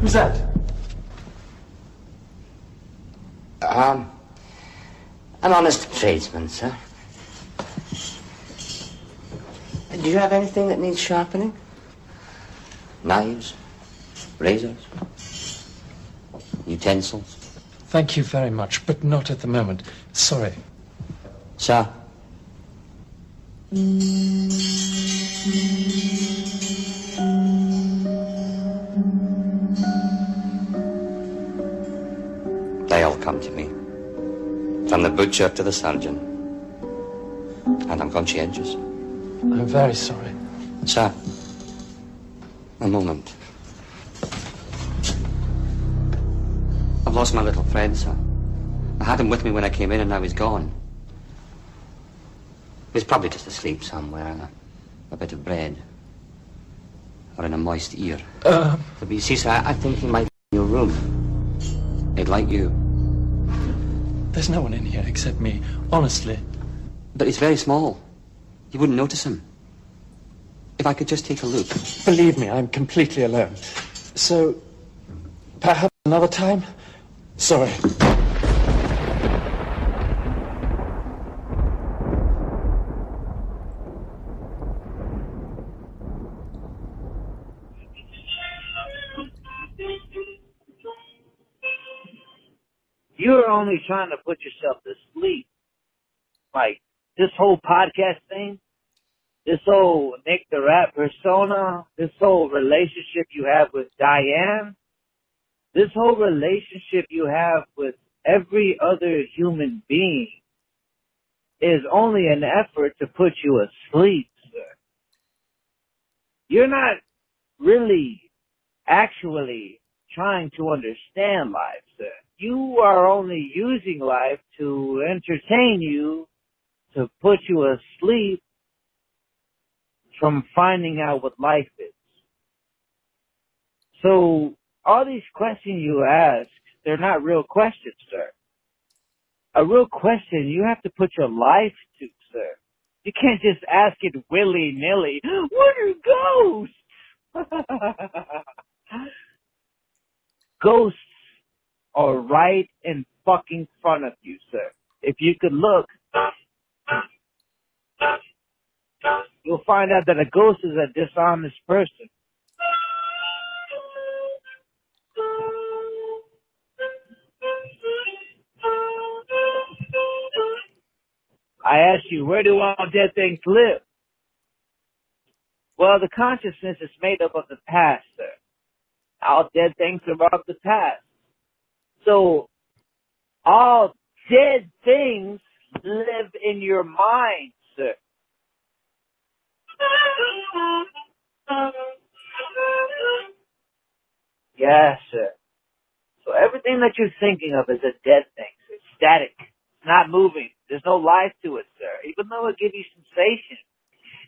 [0.00, 0.40] Who's that?
[3.62, 4.10] Um,
[5.42, 6.74] an honest tradesman, sir.
[9.90, 11.52] Do you have anything that needs sharpening?
[13.02, 13.54] Knives?
[14.38, 14.76] Razors?
[16.66, 17.34] Utensils?
[17.88, 19.82] Thank you very much, but not at the moment.
[20.12, 20.52] Sorry.
[21.56, 21.88] Sir?
[32.88, 33.64] They all come to me.
[34.88, 36.16] From the butcher to the surgeon.
[37.90, 38.74] And I'm conscientious.
[38.74, 40.32] I'm very sorry.
[40.86, 41.12] Sir,
[42.80, 43.34] a moment.
[47.06, 48.16] I've lost my little friend, sir.
[49.00, 50.72] I had him with me when I came in and now he's gone.
[52.94, 54.50] He's probably just asleep somewhere on a,
[55.12, 55.76] a bit of bread.
[57.36, 58.18] Or in a moist ear.
[58.44, 61.17] Uh, But you see, sir, I, I think he might be in your room.
[62.28, 62.68] Like you.
[64.32, 65.62] there's no one in here except me.
[65.90, 66.38] Honestly.
[67.16, 67.98] But he's very small.
[68.70, 69.42] You wouldn't notice him.
[70.78, 71.66] If I could just take a look.
[72.04, 73.56] Believe me, I'm completely alone.
[74.14, 74.60] So,
[75.60, 76.62] perhaps another time?
[77.38, 77.72] Sorry.
[93.48, 95.46] You're only trying to put yourself to sleep.
[96.54, 96.82] Like
[97.16, 98.60] this whole podcast thing,
[99.46, 104.76] this whole Nick the Rat persona, this whole relationship you have with Diane,
[105.72, 107.94] this whole relationship you have with
[108.26, 110.28] every other human being
[111.62, 114.76] is only an effort to put you asleep, sir.
[116.48, 116.98] You're not
[117.58, 118.20] really
[118.86, 119.80] actually
[120.14, 122.12] trying to understand life, sir.
[122.38, 126.28] You are only using life to entertain you,
[126.94, 128.40] to put you asleep
[130.20, 131.92] from finding out what life is.
[134.02, 134.54] So,
[134.84, 136.48] all these questions you ask,
[136.84, 138.30] they're not real questions, sir.
[139.56, 142.50] A real question you have to put your life to, sir.
[143.02, 145.20] You can't just ask it willy-nilly.
[145.24, 145.94] What are
[146.54, 146.74] ghosts?
[150.62, 150.98] ghosts
[151.98, 154.70] are right in fucking front of you, sir.
[155.02, 155.86] If you could look,
[159.44, 162.08] you'll find out that a ghost is a dishonest person.
[171.64, 173.82] I asked you, where do all dead things live?
[175.78, 178.30] Well, the consciousness is made up of the past, sir.
[179.28, 181.02] All dead things are of the past.
[182.06, 182.48] So,
[183.44, 183.94] all
[184.30, 185.40] dead things
[185.84, 187.94] live in your mind, sir.
[194.58, 195.30] Yes, sir.
[196.24, 198.52] So everything that you're thinking of is a dead thing.
[198.70, 199.34] It's static.
[199.40, 200.50] It's not moving.
[200.68, 202.08] There's no life to it, sir.
[202.08, 203.58] Even though it gives you sensation,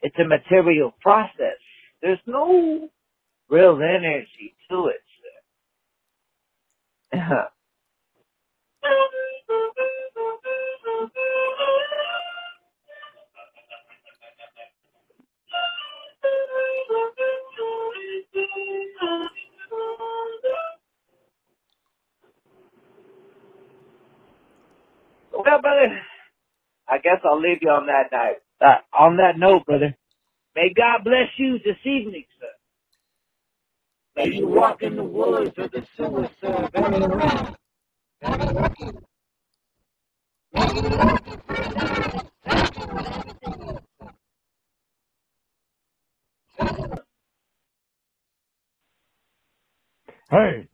[0.02, 1.58] it's a material process.
[2.02, 2.90] There's no
[3.50, 5.02] real energy to it,
[7.12, 7.48] sir.
[8.84, 8.94] Well,
[25.62, 26.00] brother,
[26.88, 28.38] I guess I'll leave you on that night.
[28.60, 29.96] Uh, on that note, brother,
[30.56, 32.48] may God bless you this evening, sir.
[34.16, 35.84] May you walk in the woods or the
[36.40, 37.59] sir, very lucky.
[38.22, 38.32] Hey,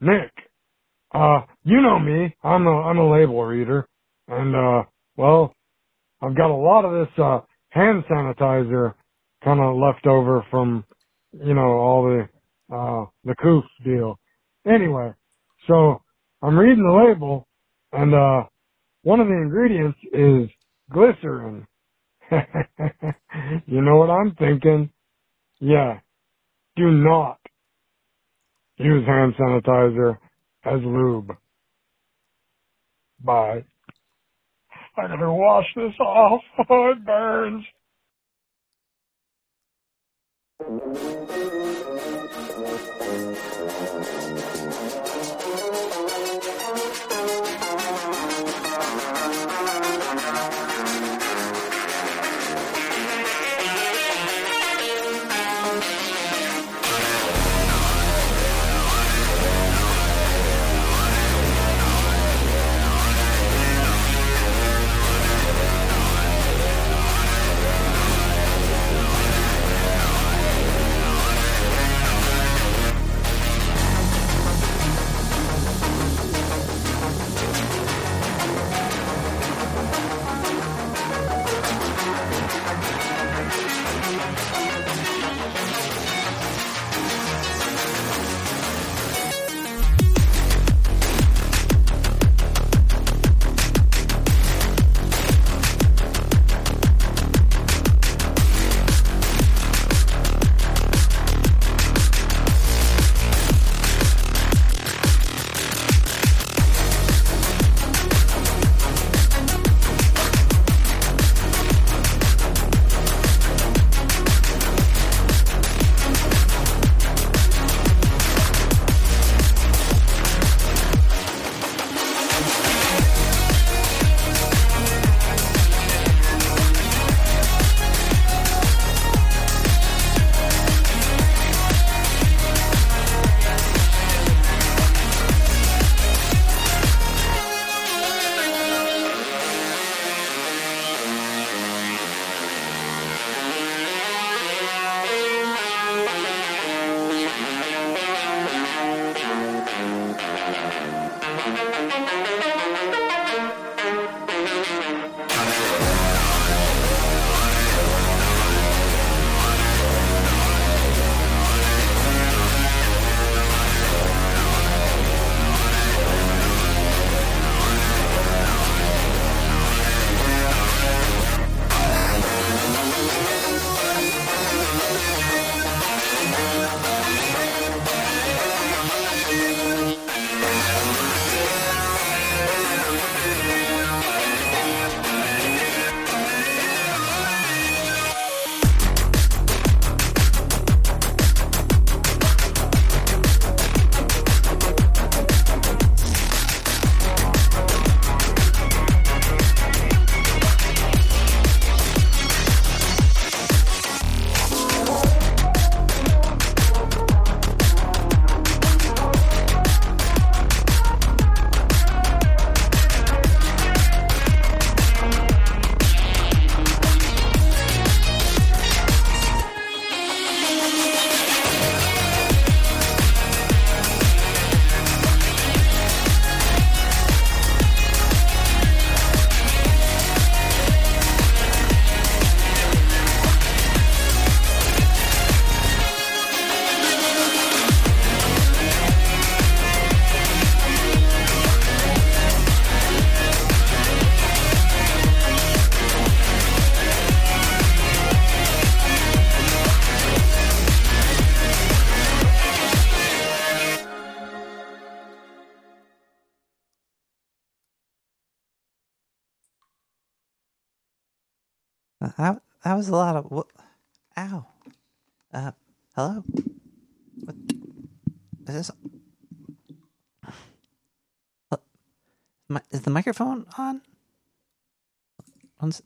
[0.01, 0.31] Nick.
[1.15, 2.37] Uh, you know me.
[2.45, 3.89] I'm a, I'm a label reader.
[4.29, 4.85] And, uh,
[5.17, 5.55] well,
[6.23, 7.41] I've got a lot of this, uh,
[7.71, 8.95] hand sanitizer
[9.45, 10.85] kind of left over from,
[11.33, 12.29] you know, all the,
[12.77, 14.19] uh, the Coop deal.
[14.67, 15.13] Anyway,
[15.69, 16.03] so
[16.47, 17.47] I'm reading the label
[17.93, 18.45] and, uh,
[19.03, 20.49] one of the ingredients is
[20.93, 21.67] glycerin.
[23.67, 24.91] you know what I'm thinking?
[25.61, 26.01] Yeah.
[26.77, 27.39] Do not
[28.79, 30.19] use hand sanitizer
[30.65, 31.31] as lube.
[33.25, 33.65] Bye.
[34.97, 36.41] I gotta wash this off.
[36.71, 37.65] Oh, it burns.
[40.61, 40.67] Uh,
[262.77, 263.31] That was a lot of.
[263.31, 263.45] wha-
[264.19, 264.47] Ow.
[265.33, 265.53] Uh,
[265.95, 266.23] hello.
[267.25, 267.35] What
[268.49, 268.71] is this?
[271.51, 273.81] Uh, Is the microphone on?
[275.59, 275.69] On.
[275.71, 275.81] s-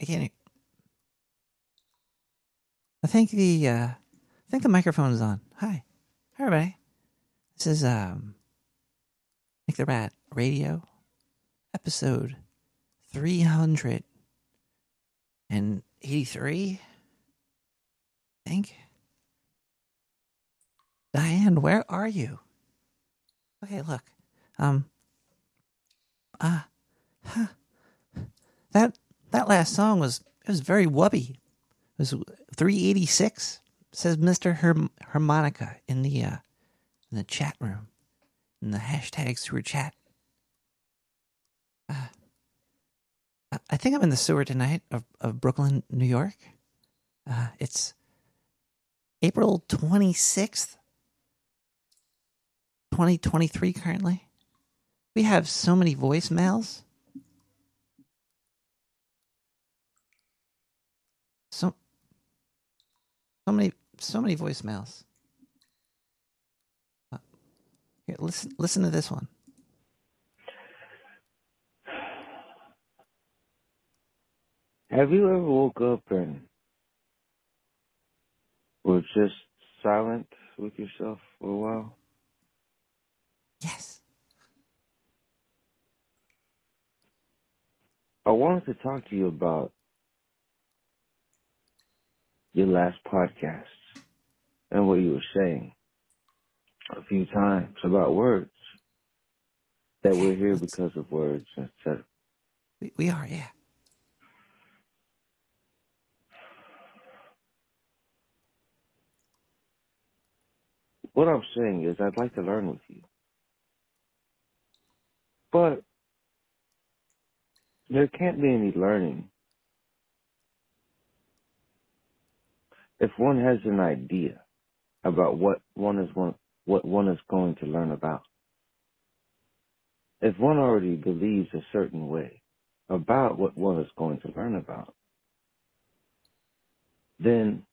[0.00, 0.30] I can't.
[3.02, 3.96] I think the uh, I
[4.48, 5.40] think the microphone is on.
[5.56, 5.82] Hi,
[6.38, 6.76] Hi, everybody.
[7.58, 8.36] This is um,
[9.66, 10.84] Nick the Rat Radio,
[11.74, 12.36] episode
[13.12, 14.04] three hundred
[15.50, 16.80] and eighty-three.
[18.46, 18.74] I think.
[21.12, 22.38] Diane, where are you?
[23.64, 24.02] Okay, look.
[24.58, 24.86] Um.
[26.40, 26.68] Ah.
[27.24, 27.46] huh.
[28.72, 28.98] That
[29.30, 31.30] that last song was it was very wubby.
[31.30, 32.10] It was
[32.54, 33.60] 386
[33.92, 34.56] says Mr.
[34.56, 36.36] Herm- Harmonica in the uh
[37.10, 37.88] in the chat room
[38.62, 39.94] in the hashtags sewer chat.
[41.88, 42.08] Uh,
[43.52, 46.36] I- think I'm in the sewer tonight of, of Brooklyn, New York.
[47.28, 47.94] Uh, it's
[49.22, 50.76] April 26th,
[52.92, 54.28] 2023 currently.
[55.14, 56.82] We have so many voicemails.
[61.50, 61.74] So
[63.46, 65.04] so many so many voicemails.
[67.10, 67.16] Uh,
[68.06, 69.28] Here, listen listen to this one.
[74.96, 76.40] Have you ever woke up and
[78.82, 79.34] were just
[79.82, 80.26] silent
[80.56, 81.96] with yourself for a while?
[83.60, 84.00] Yes.
[88.24, 89.70] I wanted to talk to you about
[92.54, 93.64] your last podcast
[94.70, 95.74] and what you were saying
[96.96, 98.50] a few times about words.
[100.04, 102.02] That we're here because of words, etc.
[102.80, 103.48] We, we are, yeah.
[111.16, 113.00] What I'm saying is I'd like to learn with you.
[115.50, 115.82] But
[117.88, 119.30] there can't be any learning
[123.00, 124.42] if one has an idea
[125.04, 126.34] about what one is one,
[126.66, 128.22] what one is going to learn about.
[130.20, 132.42] If one already believes a certain way
[132.90, 134.94] about what one is going to learn about,
[137.20, 137.64] then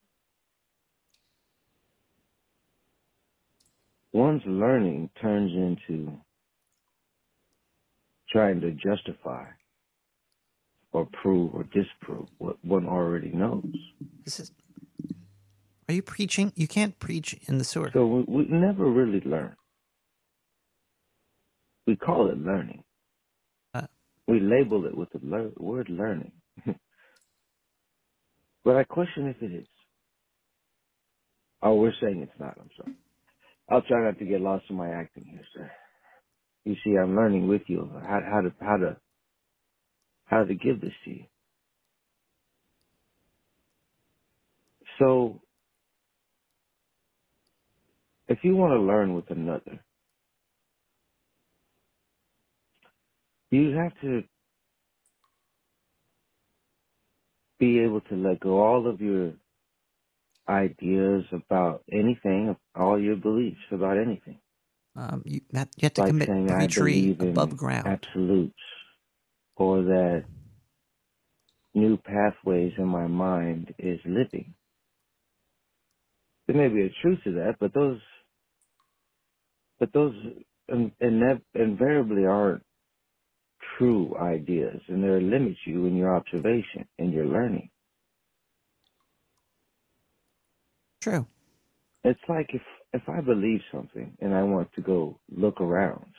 [4.13, 6.13] one's learning turns into
[8.31, 9.45] trying to justify
[10.91, 13.65] or prove or disprove what one already knows.
[14.23, 14.51] This is.
[15.89, 16.53] Are you preaching?
[16.55, 17.89] You can't preach in the sewer.
[17.93, 19.55] So we, we never really learn.
[21.85, 22.83] We call it learning.
[23.73, 23.87] Uh.
[24.27, 26.31] we label it with the lear- word learning.
[28.63, 29.67] but I question if it is.
[31.61, 32.57] Oh, we're saying it's not.
[32.59, 32.93] I'm sorry.
[33.69, 35.71] I'll try not to get lost in my acting here, sir.
[36.65, 38.97] You see, I'm learning with you how, how to how to
[40.25, 41.25] how to give this to you.
[44.99, 45.41] So,
[48.29, 49.79] if you want to learn with another,
[53.51, 54.23] you have to
[57.59, 59.33] be able to let go all of your
[60.49, 64.39] ideas about anything, all your beliefs about anything.
[64.95, 67.87] Um, you, have, you have to like commit preachery above ground.
[67.87, 68.53] absolutes,
[69.55, 70.25] or that
[71.73, 74.53] new pathways in my mind is living.
[76.47, 77.99] There may be a truth to that, but those,
[79.79, 80.13] but those
[80.69, 82.63] in, in, invariably aren't
[83.77, 87.69] true ideas, and they limit you in your observation and your learning.
[91.03, 91.27] True.
[92.05, 92.61] It's like if
[92.93, 96.13] if I believe something and I want to go look around,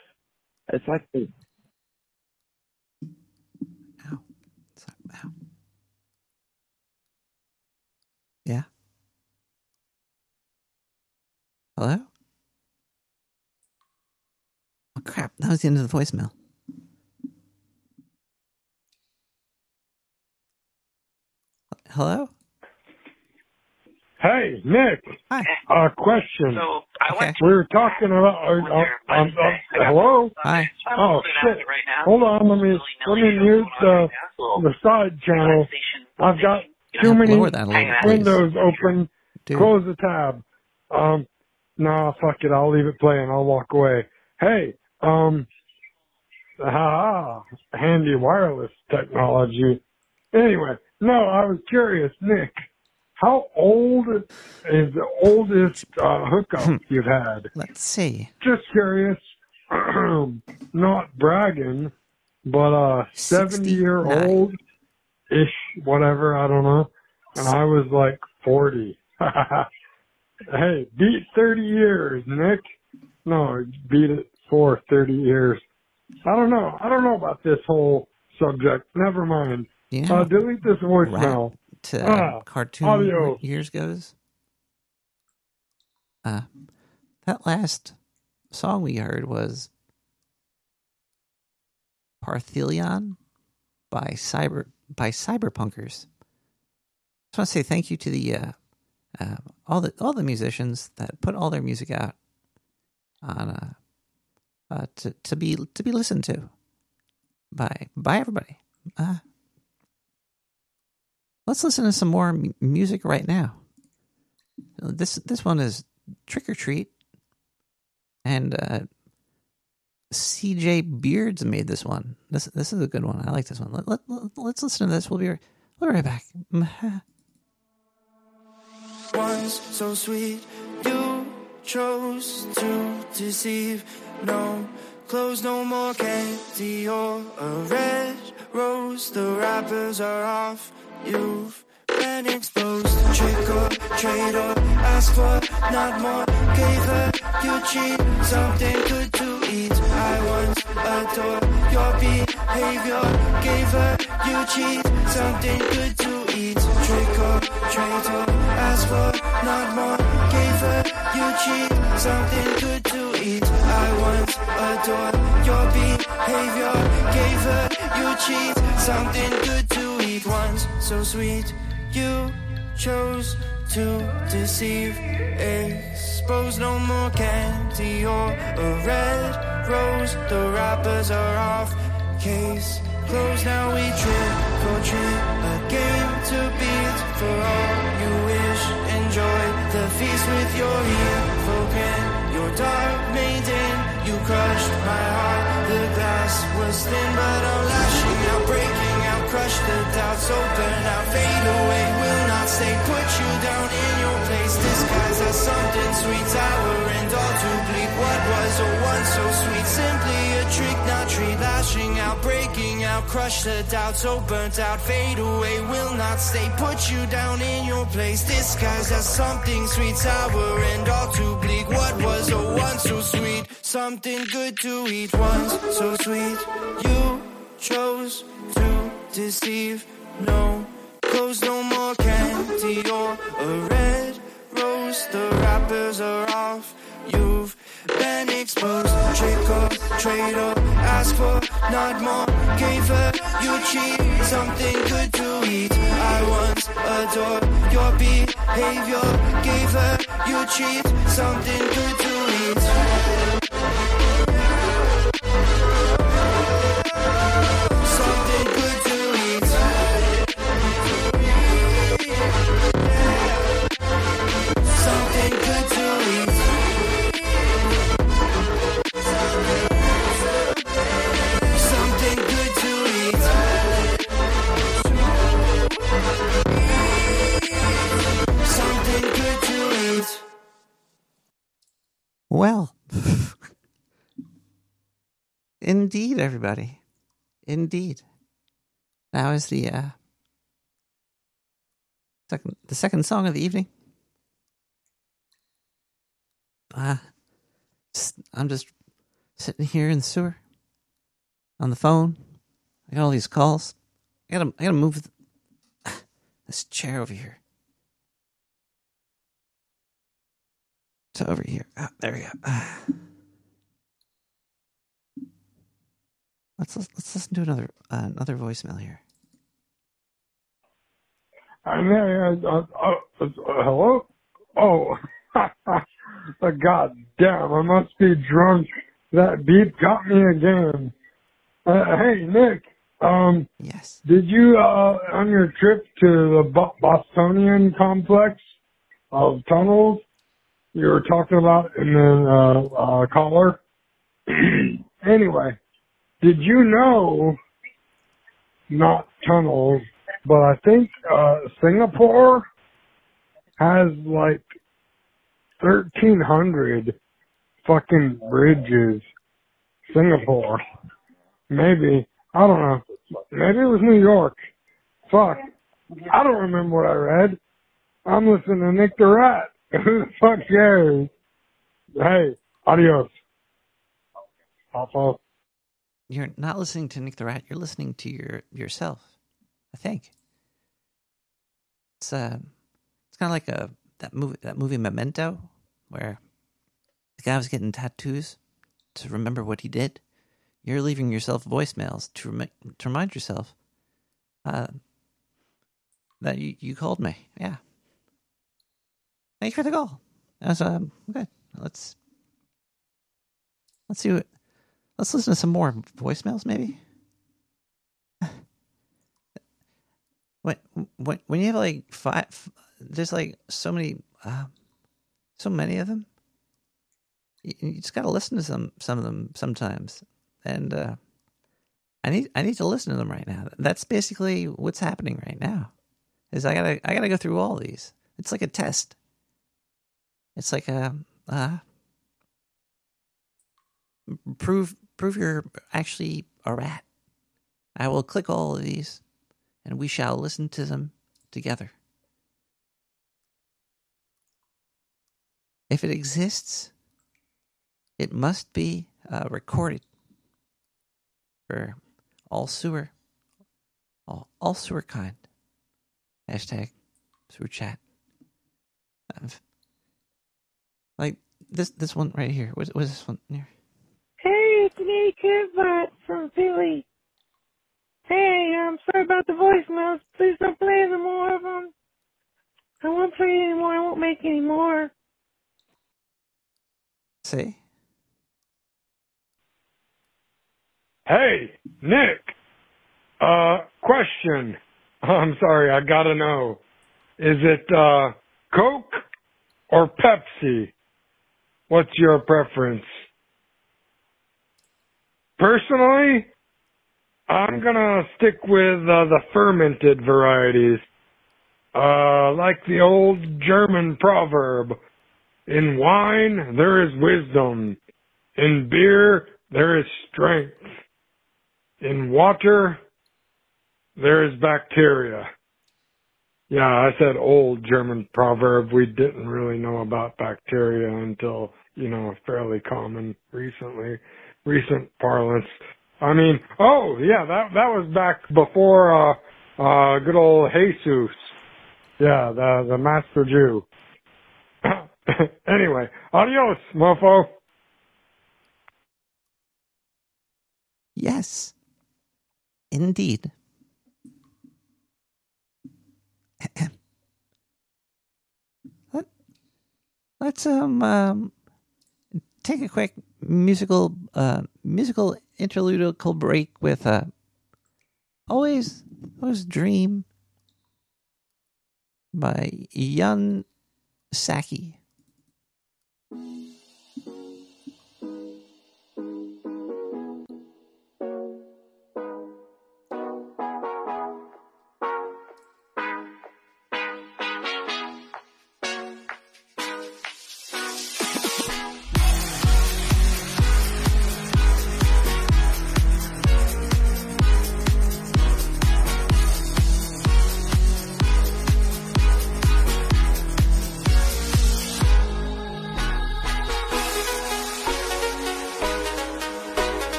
[0.71, 1.27] it's like the,
[4.05, 4.19] Ow.
[4.75, 4.97] Sorry.
[5.23, 5.31] Ow.
[8.45, 8.63] Yeah.
[11.75, 11.97] Hello?
[14.95, 15.31] Oh crap!
[15.39, 16.29] That was the end of the voicemail.
[21.89, 22.29] Hello?
[24.25, 25.03] Hey, Nick.
[25.31, 25.41] Hi.
[25.69, 26.55] Uh, question.
[26.55, 27.25] So I Okay.
[27.27, 28.43] went We were talking about.
[28.43, 29.59] Uh, uh, um, website.
[29.71, 30.31] Uh, hello.
[30.39, 30.71] Hi.
[30.83, 31.67] So Oh, shit.
[31.67, 31.83] right.
[32.05, 32.49] Hold on.
[32.49, 34.09] Let me let me mute the right now.
[34.37, 35.67] So the side channel.
[36.19, 36.63] I've got
[37.01, 38.03] too many Lower that a little, Hang on.
[38.03, 38.09] please.
[38.17, 39.09] windows open.
[39.45, 39.57] Dude.
[39.59, 40.43] Close the tab.
[40.91, 41.27] Um,
[41.77, 42.51] nah, fuck it.
[42.51, 43.29] I'll leave it playing.
[43.29, 44.07] I'll walk away.
[44.41, 45.47] Hey, um,
[46.59, 49.81] ha, handy wireless technology.
[50.33, 52.53] Anyway, no, I was curious, Nick.
[53.15, 57.49] How old is the oldest uh, hookup you've had?
[57.55, 58.29] Let's see.
[58.43, 59.17] Just curious.
[60.73, 61.91] Not bragging,
[62.45, 64.53] but uh, 70 year old
[65.31, 65.53] ish,
[65.83, 66.37] whatever.
[66.37, 66.89] I don't know.
[67.37, 68.97] And I was like forty.
[69.19, 72.59] hey, beat thirty years, Nick.
[73.25, 75.59] No, beat it for thirty years.
[76.25, 76.77] I don't know.
[76.79, 78.07] I don't know about this whole
[78.39, 78.85] subject.
[78.95, 79.67] Never mind.
[79.89, 81.23] You Uh, delete this rap
[81.85, 83.41] to Ah, cartoon adios.
[83.41, 84.15] years goes.
[86.23, 86.41] Uh,
[87.25, 87.93] that last
[88.51, 89.69] song we heard was
[92.23, 93.17] Parthelion
[93.91, 96.07] by Cyber by Cyberpunkers.
[97.31, 98.51] Just want to say thank you to the uh,
[99.19, 99.37] uh,
[99.67, 102.15] all the all the musicians that put all their music out
[103.21, 103.73] on uh,
[104.71, 106.49] uh, to to be to be listened to
[107.51, 108.59] by by everybody.
[111.47, 113.55] Let's listen to some more m- music right now.
[114.79, 115.83] This this one is
[116.27, 116.89] Trick or Treat,
[118.23, 118.79] and uh,
[120.13, 122.15] CJ Beards made this one.
[122.31, 123.23] This this is a good one.
[123.27, 123.71] I like this one.
[123.71, 123.99] Let, let,
[124.37, 125.09] let, us listen to this.
[125.09, 125.39] We'll be right,
[125.79, 126.23] we'll be right back.
[129.15, 130.43] once so sweet.
[130.85, 131.25] You
[131.63, 133.83] chose to deceive.
[134.23, 134.67] No
[135.07, 138.17] clothes, no more candy or a red
[138.53, 139.11] rose.
[139.11, 140.71] The wrappers are off.
[141.05, 142.95] You've been exposed.
[143.15, 144.53] Trick or trade or
[144.93, 145.39] ask for
[145.71, 146.25] not more.
[146.55, 147.11] Gave her
[147.45, 149.73] you cheat, something good to eat.
[149.73, 150.59] I once
[150.95, 151.43] adored
[151.75, 153.05] your behavior.
[153.47, 153.97] Gave her
[154.27, 154.83] you cheat,
[155.17, 156.59] something good to eat.
[156.87, 157.39] Trick or
[157.73, 158.25] trade or
[158.69, 159.11] ask for
[159.45, 159.97] not more.
[160.35, 160.83] Gave her
[161.17, 163.43] you cheat, something good to eat.
[163.43, 164.33] I once
[164.69, 165.15] adored
[165.49, 166.75] your behavior.
[167.17, 167.65] Gave her
[167.99, 170.25] you cheat, something good to eat.
[170.25, 171.53] Once so sweet,
[171.91, 172.31] you
[172.77, 173.35] chose
[173.71, 173.85] to
[174.29, 174.97] deceive.
[175.37, 178.29] Expose no more candy or
[178.65, 180.13] a red rose.
[180.29, 181.71] The wrappers are off.
[182.21, 183.45] Case closed.
[183.45, 184.35] Now we trick
[184.69, 185.21] or treat.
[185.53, 188.63] A game to beat for all you wish.
[188.99, 189.41] Enjoy
[189.75, 192.14] the feast with your evil grin.
[192.55, 193.71] Dark maiden,
[194.07, 195.67] you crushed my heart.
[195.67, 200.73] The glass was thin, but oh, I'm lashing out, breaking out, crush the doubts, open
[200.93, 202.24] out, fade away, will
[202.55, 207.59] stay, put you down in your place, disguised as something sweet, sour and all too
[207.67, 207.91] bleak.
[208.03, 213.03] What was a once so sweet, simply a trick, not treat, lashing out, breaking out,
[213.13, 217.65] crush the doubt, so burnt out, fade away, will not stay, put you down in
[217.65, 221.67] your place, disguised as something sweet, sour and all too bleak.
[221.69, 226.39] What was a once so sweet, something good to eat, once so sweet,
[226.85, 227.21] you
[227.59, 228.23] chose
[228.55, 229.85] to deceive.
[230.25, 230.65] No
[231.01, 231.95] clothes, no more
[233.39, 234.19] a red
[234.51, 235.07] rose.
[235.07, 236.73] The wrappers are off.
[237.07, 237.55] You've
[237.87, 238.93] been exposed.
[239.15, 239.69] Trick or
[239.99, 240.53] trade or
[240.97, 241.39] ask for
[241.71, 242.25] not more.
[242.57, 243.11] Gave her
[243.43, 245.71] you cheat, something good to eat.
[245.73, 246.67] I once
[246.97, 249.07] adored your behavior.
[249.43, 249.97] Gave her
[250.29, 253.44] you cheat, something good to eat.
[285.65, 286.81] Indeed, everybody,
[287.47, 288.01] indeed.
[289.11, 289.89] Now is the uh,
[292.29, 293.67] second the second song of the evening.
[296.73, 296.97] Uh,
[298.33, 298.67] I'm just
[299.37, 300.37] sitting here in the sewer
[301.59, 302.17] on the phone.
[302.91, 303.73] I got all these calls.
[304.29, 305.01] I gotta I gotta move
[305.85, 305.95] th-
[306.45, 307.39] this chair over here.
[311.15, 311.65] To over here.
[311.77, 312.95] Ah, there we go.
[316.57, 319.01] Let's let's listen to another uh, another voicemail here.
[321.65, 322.63] Uh, uh,
[323.63, 324.05] hello?
[324.55, 324.95] Oh,
[325.35, 325.79] uh,
[326.41, 328.67] God damn, I must be drunk.
[329.11, 330.93] That beep got me again.
[331.65, 332.63] Uh, hey, Nick,
[333.01, 334.01] um, Yes.
[334.05, 336.07] did you, uh, on your trip to
[336.43, 338.39] the Bo- Bostonian complex
[339.11, 339.99] of tunnels,
[340.73, 343.59] you were talking about in the, uh, uh, caller?
[345.05, 345.57] anyway,
[346.25, 347.35] did you know,
[348.69, 349.81] not tunnels,
[350.25, 352.43] but I think uh Singapore
[353.59, 354.41] has like
[355.61, 356.99] thirteen hundred
[357.67, 359.03] fucking bridges.
[359.93, 360.59] Singapore.
[361.49, 362.07] Maybe.
[362.33, 362.81] I don't know.
[363.31, 364.35] Maybe it was New York.
[365.11, 365.37] Fuck.
[366.11, 367.37] I don't remember what I read.
[368.03, 369.43] I'm listening to Nick the Rat.
[369.71, 371.07] Who the fuck cares?
[371.95, 372.35] Hey,
[372.65, 373.09] adios.
[374.73, 375.13] Papa.
[376.07, 377.43] You're not listening to Nick the Rat.
[377.49, 379.01] You're listening to your yourself.
[379.73, 380.11] I think.
[381.97, 382.37] It's uh,
[383.09, 385.39] it's kind of like a that movie that movie Memento,
[385.89, 386.19] where
[387.17, 388.37] the guy was getting tattoos
[388.95, 389.99] to remember what he did.
[390.63, 393.55] You're leaving yourself voicemails to remi- to remind yourself
[394.45, 394.67] uh,
[396.21, 397.29] that you, you called me.
[397.39, 397.57] Yeah.
[399.39, 400.01] thanks for the call.
[400.41, 401.27] That's um good.
[401.57, 401.95] Let's
[403.89, 404.27] let's see what
[404.97, 406.79] let's listen to some more voicemails maybe.
[410.41, 410.57] When
[410.97, 414.45] when when you have like five, there's like so many, uh,
[415.39, 416.05] so many of them.
[417.41, 420.03] You, you just gotta listen to some some of them sometimes,
[420.43, 420.95] and uh,
[422.03, 423.47] I need I need to listen to them right now.
[423.57, 425.71] That's basically what's happening right now.
[426.31, 427.93] Is I gotta I gotta go through all these.
[428.19, 428.95] It's like a test.
[430.35, 430.95] It's like a
[431.27, 431.57] uh,
[434.37, 436.83] prove prove you're actually a rat.
[437.75, 439.01] I will click all of these,
[439.65, 440.91] and we shall listen to them
[441.31, 441.71] together.
[445.69, 446.71] If it exists,
[447.97, 449.81] it must be uh, recorded
[451.47, 451.75] for
[452.29, 452.91] all sewer,
[454.07, 455.15] all, all sewer kind.
[456.29, 456.69] Hashtag
[457.29, 457.79] sewer chat.
[460.97, 461.17] Like
[461.49, 462.51] this this one right here.
[462.53, 463.47] What, what is this one here?
[464.77, 466.85] Hey, it's me, Kidbot from Philly.
[468.05, 469.99] Hey, I'm sorry about the voicemails.
[470.17, 471.71] Please don't play any more of them.
[472.83, 473.73] I won't play any more.
[473.75, 474.91] I won't make any more.
[477.25, 477.57] See?
[481.07, 482.21] Hey, Nick.
[483.21, 484.57] Uh, question.
[485.03, 486.59] I'm sorry, I gotta know.
[487.19, 488.13] Is it, uh,
[488.55, 488.93] Coke
[489.69, 490.73] or Pepsi?
[491.69, 492.83] What's your preference?
[495.39, 496.25] Personally,
[497.27, 500.79] I'm gonna stick with uh, the fermented varieties.
[501.73, 504.71] Uh, like the old German proverb,
[505.47, 507.77] in wine there is wisdom,
[508.37, 510.53] in beer there is strength,
[511.81, 512.79] in water
[513.97, 515.25] there is bacteria.
[516.49, 518.71] Yeah, I said old German proverb.
[518.71, 523.99] We didn't really know about bacteria until, you know, fairly common recently,
[524.45, 525.45] recent parlance.
[526.01, 529.13] I mean, oh yeah, that that was back before uh
[529.61, 531.15] uh good old Jesus.
[531.99, 533.65] Yeah, the the master Jew.
[535.47, 537.25] anyway, adios, mofo.
[540.95, 541.53] Yes.
[542.71, 543.31] Indeed.
[548.93, 549.05] Let,
[550.19, 551.31] let's um, um
[552.43, 552.93] take a quick
[553.25, 557.03] musical uh musical interludical break with uh
[558.29, 558.83] always
[559.21, 560.05] always dream
[562.13, 563.43] by Yun
[564.13, 564.79] Saki.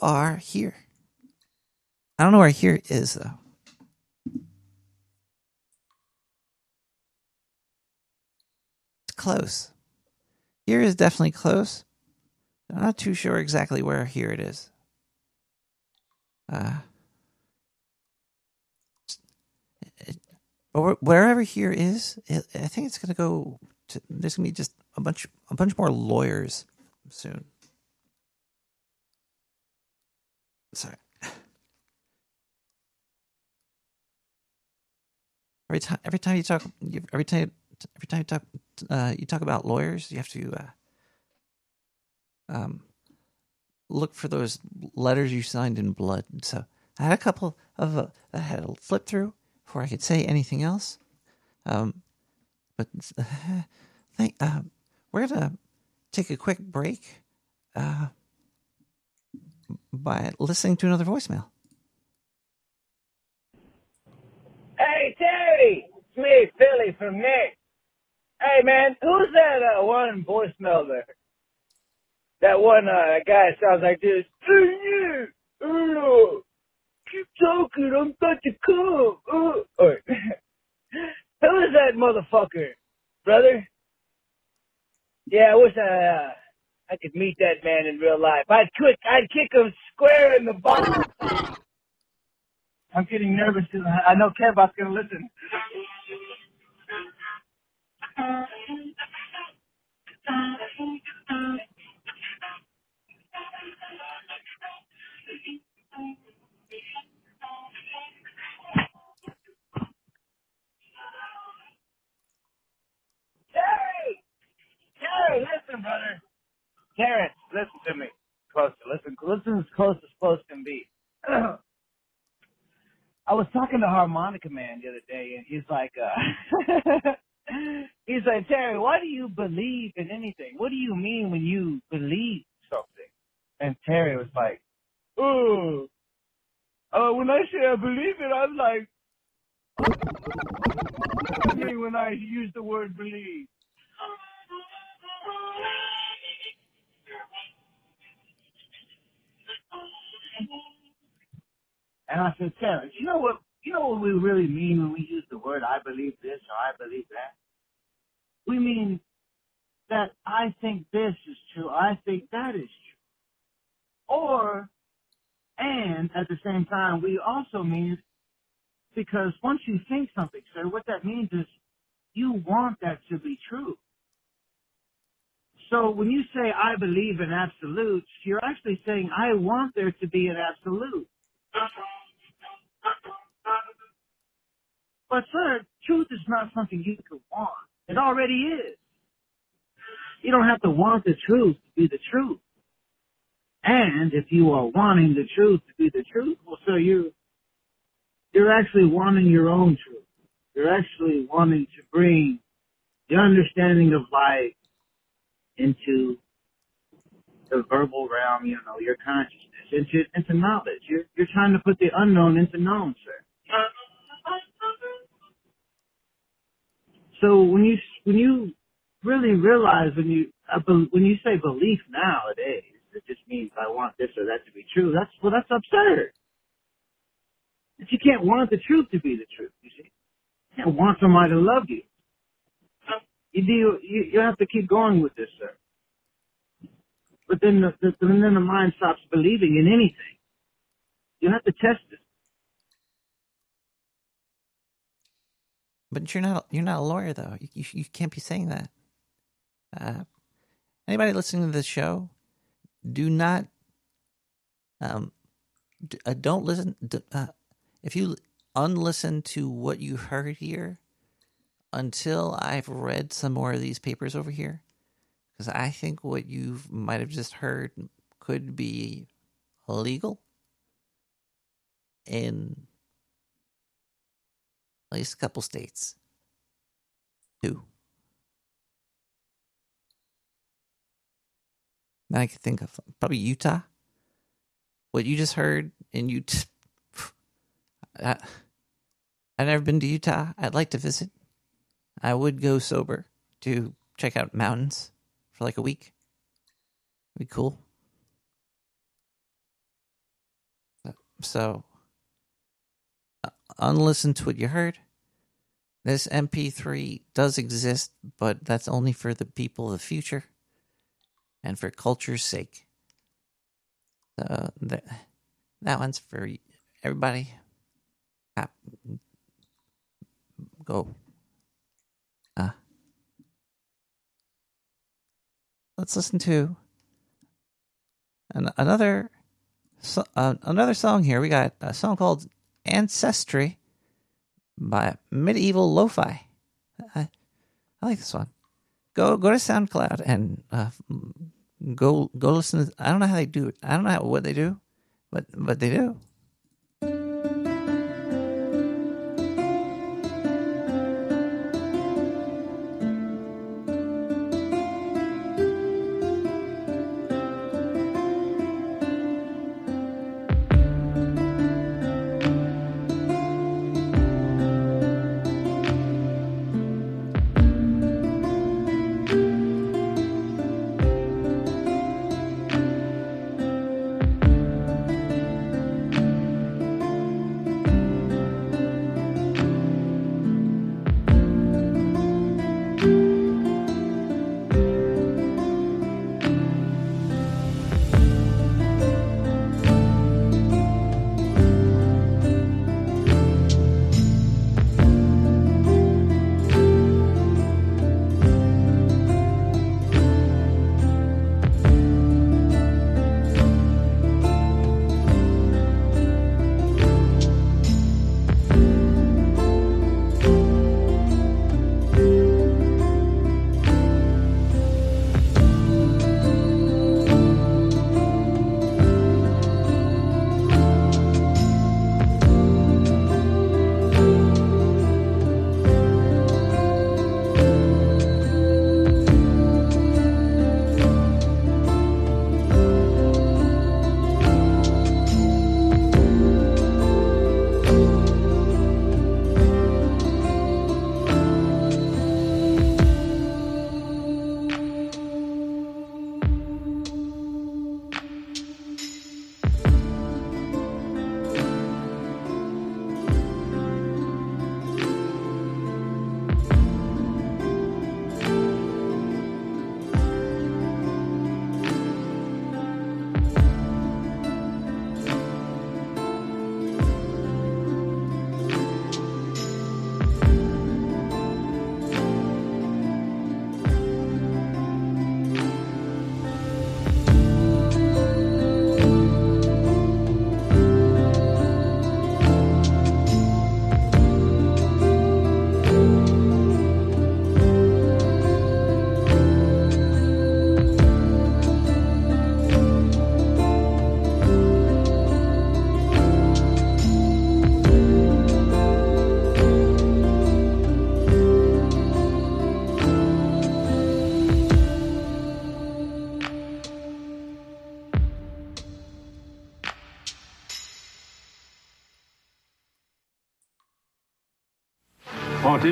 [0.00, 0.74] Are here.
[2.18, 3.38] I don't know where here is though.
[9.04, 9.70] It's close.
[10.66, 11.84] Here is definitely close.
[12.72, 14.70] I'm not too sure exactly where here it is.
[16.52, 16.78] Uh,
[20.72, 23.58] but wherever here is, it, I think it's gonna go.
[23.88, 26.66] To, there's gonna be just a bunch, a bunch more lawyers
[27.08, 27.46] soon.
[30.78, 30.94] Sorry.
[35.68, 36.62] Every time, every time you talk,
[37.12, 37.50] every time,
[37.96, 38.42] every time you talk,
[38.88, 40.66] uh, you talk about lawyers, you have to uh,
[42.48, 42.82] um,
[43.88, 44.60] look for those
[44.94, 46.24] letters you signed in blood.
[46.42, 46.64] So
[46.96, 49.34] I had a couple of uh, I had to flip through
[49.66, 50.98] before I could say anything else.
[51.66, 52.02] Um,
[52.76, 52.86] but
[53.18, 54.60] uh, uh,
[55.10, 55.58] we're gonna
[56.12, 57.22] take a quick break
[57.74, 58.06] uh,
[59.92, 61.46] by listening to another voicemail.
[64.78, 65.86] Hey, Terry!
[65.96, 67.58] It's me, Philly from Nick.
[68.40, 71.06] Hey, man, who's that uh, one voicemail there?
[72.40, 74.24] That one uh, guy sounds like this.
[74.46, 75.30] Hey, Nick!
[75.64, 76.40] Uh,
[77.10, 79.16] keep talking, I'm about to come.
[79.32, 79.98] Uh, or,
[81.40, 82.68] who is that motherfucker,
[83.24, 83.66] brother?
[85.26, 86.30] Yeah, I wish I, uh,
[86.90, 88.44] I could meet that man in real life.
[88.50, 90.88] I'd quick, I'd kick him square in the butt.
[92.94, 93.64] I'm getting nervous
[94.08, 95.30] I know Kevbot's gonna listen.
[113.52, 114.22] Terry!
[115.00, 116.27] Terry, listen, brother.
[116.98, 118.06] Terrence, listen to me.
[118.52, 118.74] Closer.
[118.92, 120.88] Listen, listen as close as close can be.
[121.28, 121.56] I
[123.34, 127.12] was talking to Harmonica Man the other day, and he's like, uh,
[128.06, 130.54] he's like, Terry, why do you believe in anything?
[130.56, 132.88] What do you mean when you believe something?
[133.60, 134.62] And Terry was like,
[135.18, 135.88] oh,
[136.92, 138.88] uh, when I say I believe it, I'm like,
[141.54, 143.46] when I use the word believe.
[152.08, 155.06] And I said, Terrence, you know what you know what we really mean when we
[155.10, 157.34] use the word I believe this or I believe that?
[158.46, 159.00] We mean
[159.90, 164.16] that I think this is true, I think that is true.
[164.16, 164.70] Or
[165.58, 167.98] and at the same time we also mean
[168.94, 171.46] because once you think something, sir, what that means is
[172.14, 173.76] you want that to be true.
[175.70, 180.08] So when you say I believe in absolutes, you're actually saying I want there to
[180.08, 181.06] be an absolute.
[185.10, 187.50] But sir, truth is not something you can want.
[187.88, 188.76] It already is.
[190.22, 192.40] You don't have to want the truth to be the truth.
[193.64, 197.12] And if you are wanting the truth to be the truth, well, so you
[198.32, 200.04] you're actually wanting your own truth.
[200.54, 202.40] You're actually wanting to bring
[203.08, 204.52] the understanding of life
[205.58, 206.18] into
[207.50, 210.82] the verbal realm, you know, your consciousness, into into knowledge.
[210.88, 213.12] You're you're trying to put the unknown into known, sir.
[217.20, 218.52] So when you when you
[219.04, 220.32] really realize when you
[220.92, 224.64] when you say belief nowadays, it just means I want this or that to be
[224.74, 224.92] true.
[224.92, 226.12] That's well, that's absurd.
[227.78, 229.90] If you can't want the truth to be the truth, you see,
[230.56, 231.82] you can't want somebody to love you.
[233.32, 235.50] You do you you have to keep going with this, sir.
[237.28, 240.16] But then the, the then the mind stops believing in anything.
[241.20, 242.00] You have to test it.
[245.92, 247.36] But you're not you're not a lawyer though.
[247.40, 248.70] You you, you can't be saying that.
[249.78, 250.04] Uh,
[250.88, 252.10] anybody listening to this show,
[252.90, 253.46] do not
[254.80, 255.12] um
[255.86, 256.76] d- uh, don't listen.
[256.86, 257.28] D- uh,
[257.82, 258.16] if you
[258.56, 260.80] unlisten to what you heard here
[261.72, 264.62] until I've read some more of these papers over here,
[265.36, 267.72] because I think what you might have just heard
[268.20, 269.08] could be
[269.68, 270.20] illegal
[272.06, 272.66] in
[274.90, 275.94] at least a couple states.
[277.42, 277.62] Two.
[282.10, 283.60] That I can think of probably Utah.
[284.92, 286.44] What you just heard in Utah.
[289.40, 290.32] I've never been to Utah.
[290.38, 291.10] I'd like to visit.
[292.02, 293.06] I would go sober
[293.42, 294.92] to check out mountains
[295.32, 295.92] for like a week.
[297.18, 297.58] Be cool.
[301.20, 301.64] So,
[303.24, 304.78] uh, unlisten to what you heard.
[305.84, 310.24] This MP3 does exist, but that's only for the people of the future
[311.42, 312.66] and for culture's sake.
[314.18, 314.84] So, that,
[315.62, 316.28] that one's for
[316.84, 317.32] everybody.
[318.36, 318.48] Ah,
[320.64, 320.94] Go.
[325.78, 326.56] Let's listen to
[328.34, 329.10] an, another
[329.80, 331.20] so, uh, another song here.
[331.20, 332.26] We got a song called
[332.64, 333.58] Ancestry
[334.58, 336.26] by Medieval Lo-Fi.
[336.94, 337.08] I,
[337.80, 338.26] I like this one.
[338.94, 340.70] Go go to SoundCloud and uh,
[341.76, 342.66] go go listen.
[342.66, 343.56] To, I don't know how they do it.
[343.62, 344.60] I don't know how, what they do,
[345.12, 345.96] but but they do.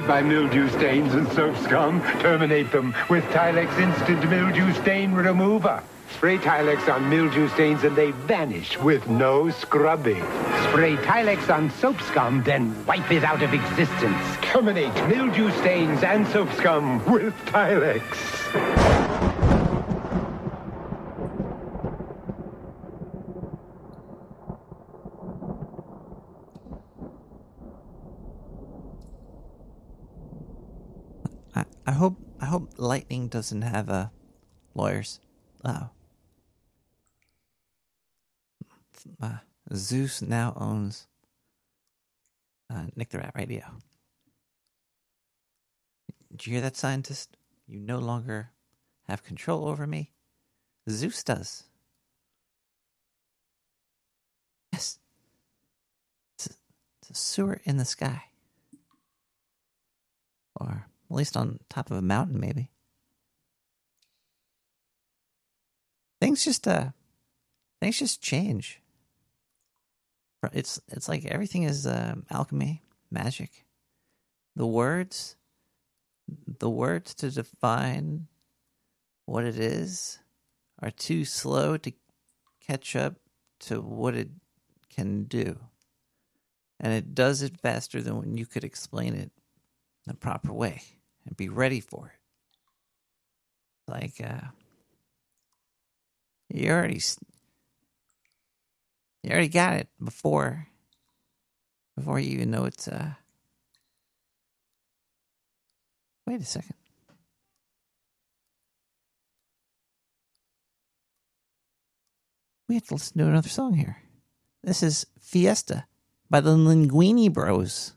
[0.04, 2.02] By mildew stains and soap scum?
[2.20, 5.82] Terminate them with Tilex Instant Mildew Stain Remover.
[6.12, 10.22] Spray Tilex on mildew stains and they vanish with no scrubbing.
[10.68, 14.36] Spray Tilex on soap scum, then wipe it out of existence.
[14.42, 18.95] Terminate mildew stains and soap scum with Tilex.
[31.86, 34.08] I, hope I hope Lightning doesn't have uh,
[34.74, 35.20] lawyers.
[35.64, 35.90] Oh.
[39.22, 39.38] Uh,
[39.72, 41.06] Zeus now owns
[42.68, 43.62] uh, Nick the Rat Radio.
[46.30, 47.36] Did you hear that, scientist?
[47.66, 48.50] You no longer
[49.04, 50.10] have control over me.
[50.90, 51.64] Zeus does.
[54.72, 54.98] Yes.
[56.34, 56.50] It's a,
[57.00, 58.24] it's a sewer in the sky.
[60.56, 62.70] Or at least on top of a mountain, maybe.
[66.20, 66.90] Things just uh,
[67.80, 68.80] things just change.
[70.52, 73.64] It's it's like everything is uh, alchemy, magic.
[74.54, 75.36] The words,
[76.58, 78.26] the words to define
[79.26, 80.18] what it is,
[80.80, 81.92] are too slow to
[82.66, 83.14] catch up
[83.60, 84.30] to what it
[84.88, 85.58] can do.
[86.80, 89.30] And it does it faster than when you could explain it
[90.06, 90.82] the proper way
[91.26, 92.20] and be ready for it.
[93.90, 94.48] Like, uh,
[96.48, 97.00] you already,
[99.22, 100.68] you already got it before,
[101.96, 103.10] before you even know it's, uh,
[106.26, 106.74] wait a second.
[112.68, 113.98] We have to listen to another song here.
[114.64, 115.86] This is Fiesta
[116.28, 117.95] by the Linguini Bros.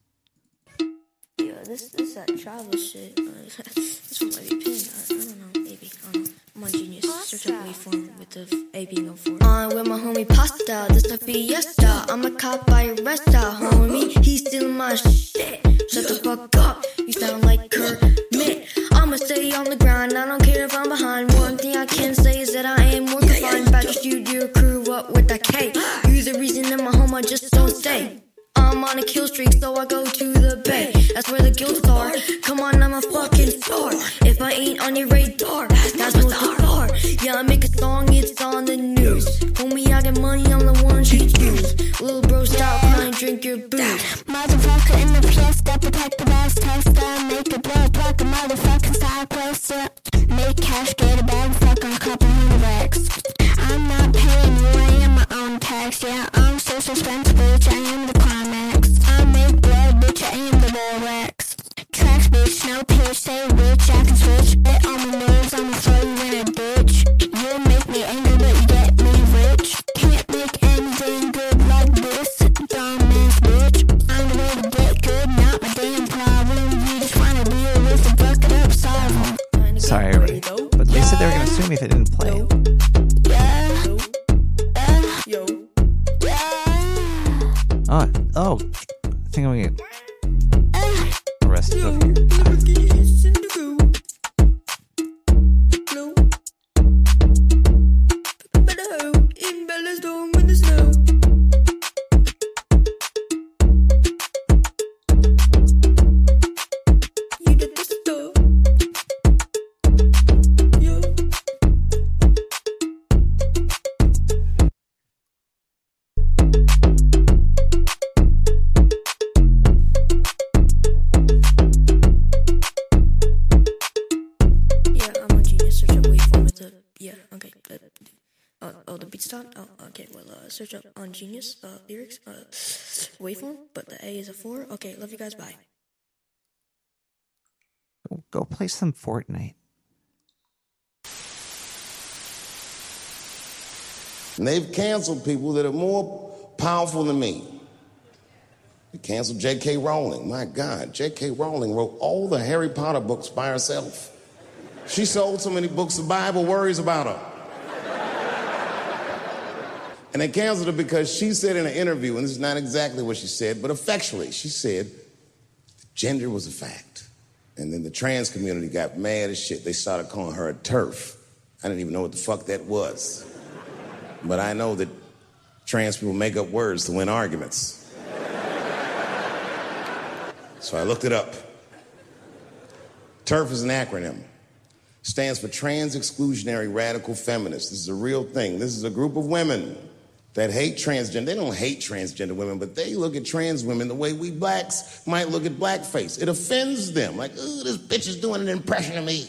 [1.70, 3.15] This is that travel shit.
[3.15, 4.89] This one might be pinned.
[4.89, 5.61] I, I don't know.
[5.61, 5.91] Maybe.
[6.01, 6.32] I don't know.
[6.55, 7.30] I'm on Genius.
[7.30, 9.38] Search up waveform with the A being 04.
[9.43, 10.88] I'm with my homie Pasta.
[10.89, 12.07] This a fiesta.
[12.09, 14.17] I'm a cop by arresta, homie.
[14.26, 15.61] He's stealing my shit.
[15.91, 16.84] Shut the fuck up.
[16.97, 18.67] You sound like Kermit.
[18.91, 20.17] I'ma stay on the grind.
[20.17, 21.32] I don't care if I'm behind.
[21.34, 23.72] One thing I can say is that I am more confined.
[23.72, 25.67] Back to studio crew up with that K.
[26.11, 27.13] You the reason in my home.
[27.13, 28.24] I just don't stay.
[28.56, 30.91] I'm on a kill streak, so I go to the bay.
[31.14, 32.12] That's where the guilds are.
[32.41, 33.91] Come on, I'm a fucking star.
[34.26, 36.89] If I ain't on your radar, that's no star.
[37.24, 39.26] Yeah, I make a song, it's on the news.
[39.58, 42.02] Homie, I get money, I'm the one she choose.
[42.02, 44.02] Little bro, stop crying, drink your booze.
[44.26, 47.26] Motherfucker in the fiesta, protect the best tester.
[47.28, 49.89] Make a blood like a motherfucking style quester.
[50.28, 53.10] Make cash, get a bag, fuck a couple hundred racks.
[53.58, 56.04] I'm not paying you, I am my own tax.
[56.04, 58.39] Yeah, I'm so suspense, bitch, I am the climax.
[60.32, 61.55] Am the Borax.
[61.91, 64.61] Tracks, bitch, no pitch, say which, I can switch.
[64.61, 67.05] Bit on my nerves, I'ma throw you in a ditch.
[67.19, 68.28] You make me angry,
[131.20, 132.32] Genius uh, lyrics uh,
[133.22, 134.65] waveform, but the A is a four.
[134.72, 134.95] Okay.
[134.95, 135.36] Love you guys.
[135.36, 135.53] Bye.
[138.32, 139.55] Go play some Fortnite.
[144.38, 147.43] And they've canceled people that are more powerful than me.
[148.93, 149.76] They canceled J.K.
[149.76, 150.30] Rowling.
[150.30, 151.32] My God, J.K.
[151.32, 154.15] Rowling wrote all the Harry Potter books by herself.
[154.88, 157.28] She sold so many books, the Bible worries about her.
[160.12, 163.03] And they canceled her because she said in an interview, and this is not exactly
[163.03, 164.89] what she said, but effectually, she said
[165.93, 167.07] gender was a fact.
[167.57, 169.64] And then the trans community got mad as shit.
[169.64, 171.18] They started calling her a TERF.
[171.64, 173.26] I didn't even know what the fuck that was.
[174.24, 174.88] But I know that
[175.66, 177.76] trans people make up words to win arguments.
[180.62, 181.34] So I looked it up.
[183.26, 184.24] TERF is an acronym.
[185.03, 187.70] Stands for Trans Exclusionary Radical Feminists.
[187.70, 188.60] This is a real thing.
[188.60, 189.78] This is a group of women
[190.34, 191.25] that hate transgender.
[191.25, 195.05] They don't hate transgender women, but they look at trans women the way we blacks
[195.07, 196.21] might look at blackface.
[196.21, 197.17] It offends them.
[197.17, 199.27] Like, ooh, this bitch is doing an impression of me.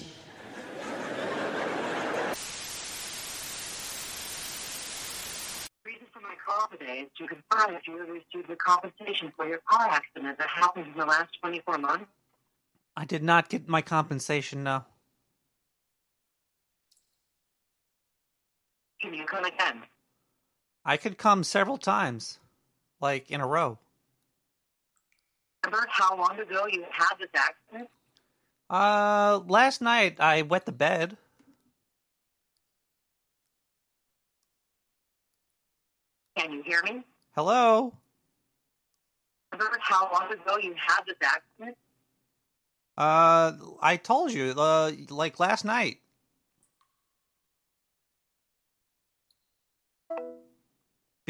[5.85, 9.47] reason for my call today is to confirm if you have received the compensation for
[9.47, 12.07] your car accident that happened in the last 24 months.
[12.97, 14.85] I did not get my compensation, no.
[19.01, 19.83] Can you come again?
[20.85, 22.39] I could come several times,
[23.01, 23.79] like in a row.
[25.65, 27.91] Remember how long ago you had this accident?
[28.71, 31.17] Uh, last night I wet the bed.
[36.37, 37.03] Can you hear me?
[37.35, 37.93] Hello?
[39.53, 41.77] Remember how long ago you had this accident?
[42.97, 43.53] Uh,
[43.83, 45.99] I told you, uh, like last night.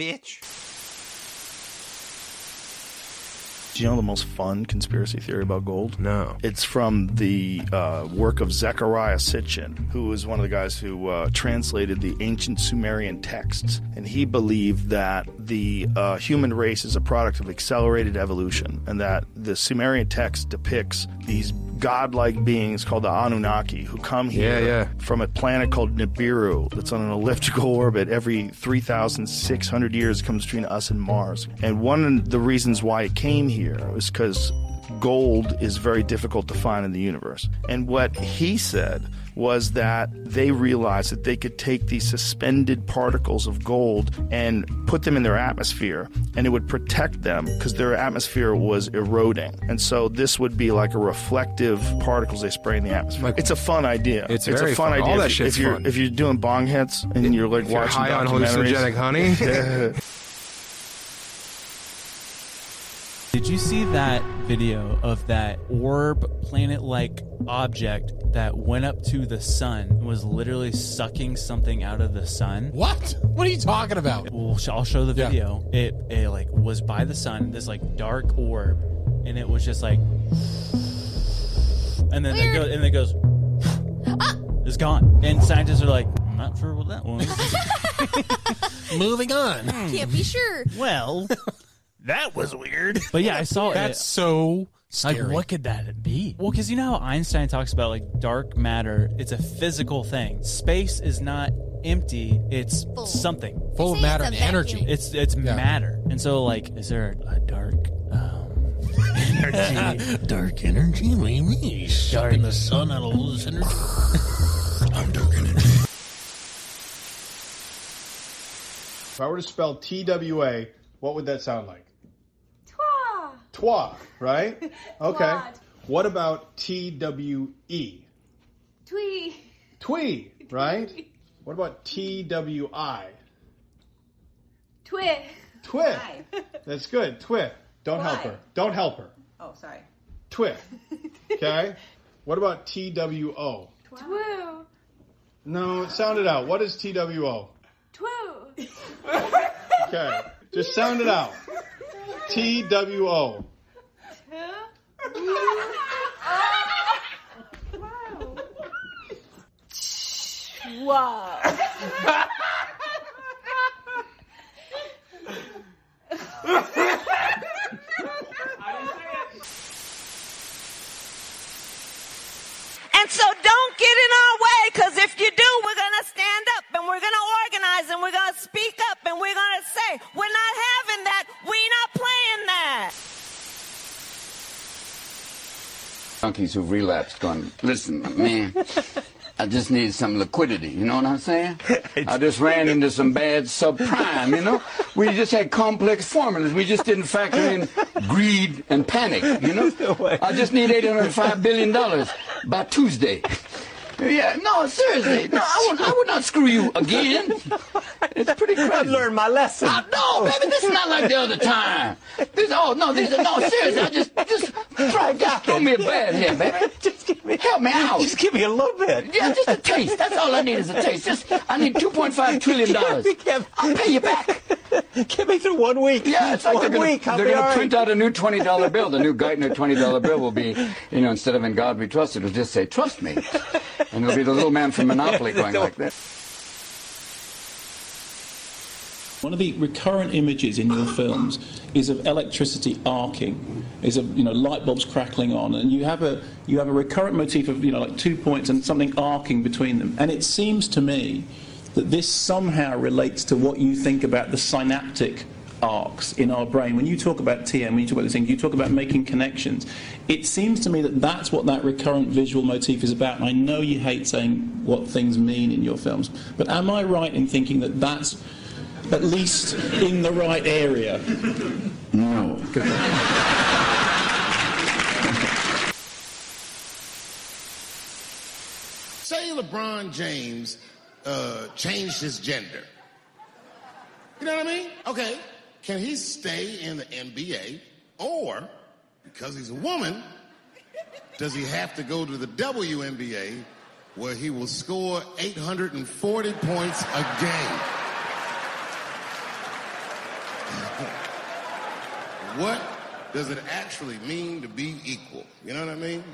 [0.01, 0.40] Bitch.
[3.74, 6.01] Do you know the most fun conspiracy theory about gold?
[6.01, 6.38] No.
[6.42, 11.09] It's from the uh, work of Zechariah Sitchin, who was one of the guys who
[11.09, 13.82] uh, translated the ancient Sumerian texts.
[13.94, 18.98] And he believed that the uh, human race is a product of accelerated evolution, and
[19.03, 24.66] that the Sumerian text depicts these godlike beings called the Anunnaki who come here Yeah,
[24.66, 24.89] yeah.
[24.99, 30.45] from a planet called Nibiru that's on an elliptical orbit every 3,600 years it comes
[30.45, 31.49] between us and Mars.
[31.62, 34.53] And one of the reasons why it came here was because
[35.01, 37.49] gold is very difficult to find in the universe.
[37.68, 39.03] And what he said
[39.41, 45.03] was that they realized that they could take these suspended particles of gold and put
[45.03, 49.59] them in their atmosphere and it would protect them because their atmosphere was eroding.
[49.68, 53.34] And so this would be like a reflective particles they spray in the atmosphere.
[53.38, 54.26] it's a fun idea.
[54.28, 55.01] It's a very fun fun.
[55.01, 55.12] idea.
[55.12, 55.86] All that if, shit's if you're fun.
[55.86, 58.74] if you're doing bong hits and you're like If you're watching high on documentaries.
[58.74, 59.97] hallucinogenic honey.
[63.32, 69.26] Did you see that video of that orb planet like object that went up to
[69.26, 72.70] the sun and was literally sucking something out of the sun?
[72.72, 73.16] What?
[73.22, 74.31] What are you talking about?
[74.31, 75.68] Well, sh- I'll show the video.
[75.72, 78.78] It, it like was by the sun, this like dark orb,
[79.26, 79.99] and it was just like,
[82.12, 83.14] and then it goes, and it goes,
[84.20, 84.37] ah!
[84.64, 85.20] it's gone.
[85.22, 87.26] And scientists are like, I'm not sure what that was.
[88.99, 89.66] Moving on.
[89.66, 90.64] Can't be sure.
[90.76, 91.28] Well,
[92.07, 93.01] that was weird.
[93.12, 93.74] But yeah, I saw it.
[93.74, 95.22] That's so scary.
[95.22, 96.36] Like, what could that be?
[96.38, 100.43] Well, because you know how Einstein talks about like dark matter, it's a physical thing.
[100.43, 101.51] Space is not
[101.84, 104.84] empty; it's something Full of matter and energy.
[104.86, 108.74] It's it's matter, and so like, is there a, a dark um,
[109.16, 110.26] energy?
[110.26, 111.14] dark energy?
[111.14, 111.88] What do you mean?
[111.88, 113.66] Sucking the sun out of all this energy?
[114.95, 115.68] I'm dark energy.
[119.12, 120.68] If I were to spell T W A,
[121.01, 121.84] what would that sound like?
[123.53, 123.96] Twa.
[123.96, 124.72] Twa, right?
[125.01, 125.24] Okay.
[125.24, 125.61] Twat.
[125.86, 128.01] What about T W E?
[128.86, 129.36] Twee.
[129.80, 131.07] Twee, right?
[131.44, 133.07] What about T W I?
[134.84, 135.24] Twi.
[135.62, 136.24] Twi.
[136.66, 137.20] That's good.
[137.20, 137.51] Twi.
[137.82, 138.38] Don't help her.
[138.55, 139.11] Don't help her.
[139.40, 139.80] Oh, sorry.
[140.28, 140.55] Twi.
[141.32, 141.74] Okay.
[142.24, 143.70] what about T W O?
[143.90, 144.64] Twoo.
[145.44, 146.46] No, sound it out.
[146.46, 147.48] What is T W O?
[147.94, 148.68] Twoo.
[149.88, 150.20] Okay.
[150.53, 151.32] Just sound it out.
[152.28, 153.44] T W O.
[160.80, 161.40] Wow.
[173.01, 176.46] And so don't get in our way, because if you do, we're going to stand
[176.59, 179.57] up and we're going to organize and we're going to speak up and we're going
[179.57, 181.24] to say, we're not having that.
[181.48, 182.92] We're not playing that.
[186.20, 188.53] junkies who've relapsed going, listen, man,
[189.41, 190.68] I just need some liquidity.
[190.68, 191.59] You know what I'm saying?
[192.07, 194.62] I just ran into some bad subprime, you know?
[194.95, 196.53] We just had complex formulas.
[196.53, 197.66] We just didn't factor in
[198.07, 200.18] greed and panic, you know?
[200.20, 202.07] I just need $805 billion
[202.45, 203.22] by Tuesday.
[203.99, 205.28] Yeah, no, seriously.
[205.28, 207.32] No, I would, I would not screw you again.
[208.16, 208.72] It's pretty crazy.
[208.72, 209.68] I've learned my lesson.
[209.91, 211.97] no, baby, this is not like the other time.
[212.34, 215.78] This, oh, no, this, is no, seriously, I just, just try, just throw me a
[215.78, 216.72] bad here, baby.
[216.80, 218.00] Just give me, help me out.
[218.00, 219.14] Just give me a little bit.
[219.14, 219.98] Yeah, just a taste.
[219.98, 221.04] That's all I need is a taste.
[221.04, 222.76] Just, I need $2.5 trillion.
[223.58, 224.42] I'll pay you back.
[225.08, 226.06] Get me through one week.
[226.06, 228.10] Yeah, it's like One they're gonna, week, I'll they're be gonna print out a new
[228.10, 228.90] twenty dollar bill.
[228.90, 230.54] The new Geithner twenty dollar bill will be,
[230.90, 233.16] you know, instead of "In God We Trust," it'll just say "Trust me,"
[233.92, 235.92] and it'll be the little man from Monopoly going like that.
[239.22, 244.24] One of the recurrent images in your films is of electricity arcing, is of you
[244.24, 247.64] know light bulbs crackling on, and you have a you have a recurrent motif of
[247.64, 249.96] you know like two points and something arcing between them.
[249.98, 251.24] And it seems to me
[251.74, 255.24] that this somehow relates to what you think about the synaptic
[255.62, 256.76] arcs in our brain.
[256.76, 259.66] When you talk about TM, when you talk about things, you talk about making connections.
[260.08, 263.16] It seems to me that that's what that recurrent visual motif is about.
[263.16, 266.82] And I know you hate saying what things mean in your films, but am I
[266.82, 268.22] right in thinking that that's
[268.93, 270.99] at least in the right area?
[271.93, 272.36] No.
[279.03, 280.59] Say LeBron James
[281.05, 282.64] uh, changed his gender.
[284.20, 284.70] You know what I mean?
[284.86, 285.18] Okay.
[285.62, 287.61] Can he stay in the NBA?
[287.99, 288.49] Or,
[289.05, 290.03] because he's a woman,
[291.18, 293.43] does he have to go to the WNBA
[293.97, 297.80] where he will score 840 points a game?
[302.36, 302.61] What
[303.12, 305.26] does it actually mean to be equal?
[305.44, 306.05] You know what I mean?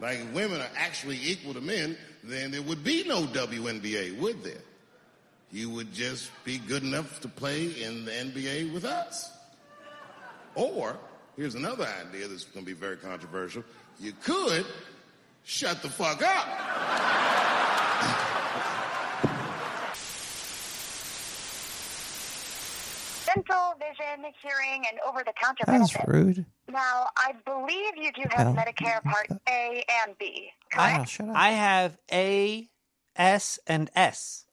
[0.00, 4.42] Like, if women are actually equal to men, then there would be no WNBA, would
[4.42, 4.62] there?
[5.52, 9.30] You would just be good enough to play in the NBA with us.
[10.54, 10.96] Or,
[11.36, 13.64] here's another idea that's going to be very controversial.
[13.98, 14.64] You could
[15.44, 18.30] shut the fuck up.
[23.34, 26.08] Dental, vision, hearing, and over-the-counter That's benefits.
[26.08, 26.46] rude.
[26.68, 28.54] Now, I believe you do have Hell.
[28.54, 30.50] Medicare Part A and B.
[30.76, 31.36] Wow, shut up.
[31.36, 32.68] I have A,
[33.14, 34.46] S, and S.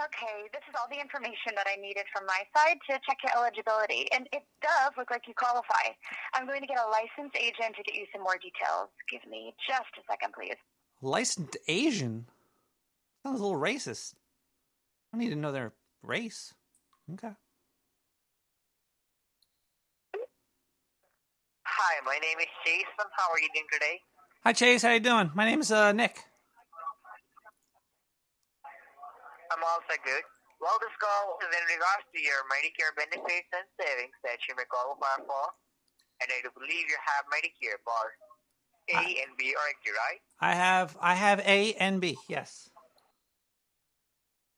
[0.00, 3.36] Okay, this is all the information that I needed from my side to check your
[3.36, 5.92] eligibility, and it does look like you qualify.
[6.34, 8.88] I'm going to get a licensed agent to get you some more details.
[9.10, 10.56] Give me just a second, please.
[11.02, 12.26] Licensed Asian.
[13.22, 14.14] Sounds a little racist.
[15.14, 15.72] I need to know their
[16.02, 16.54] race.
[17.14, 17.34] Okay.
[21.64, 23.08] Hi, my name is Jason.
[23.16, 24.00] How are you doing today?
[24.44, 25.30] Hi Chase, how you doing?
[25.34, 26.18] My name's uh, Nick.
[29.50, 30.24] I'm also good.
[30.60, 34.66] Well, this call is in regards to your Medicare benefits and savings that you may
[34.70, 35.44] qualify for.
[36.22, 38.14] And I do believe you have Medicare Part
[38.94, 40.22] A and B, aren't you, right?
[40.38, 42.16] I have I have A and B.
[42.28, 42.70] Yes.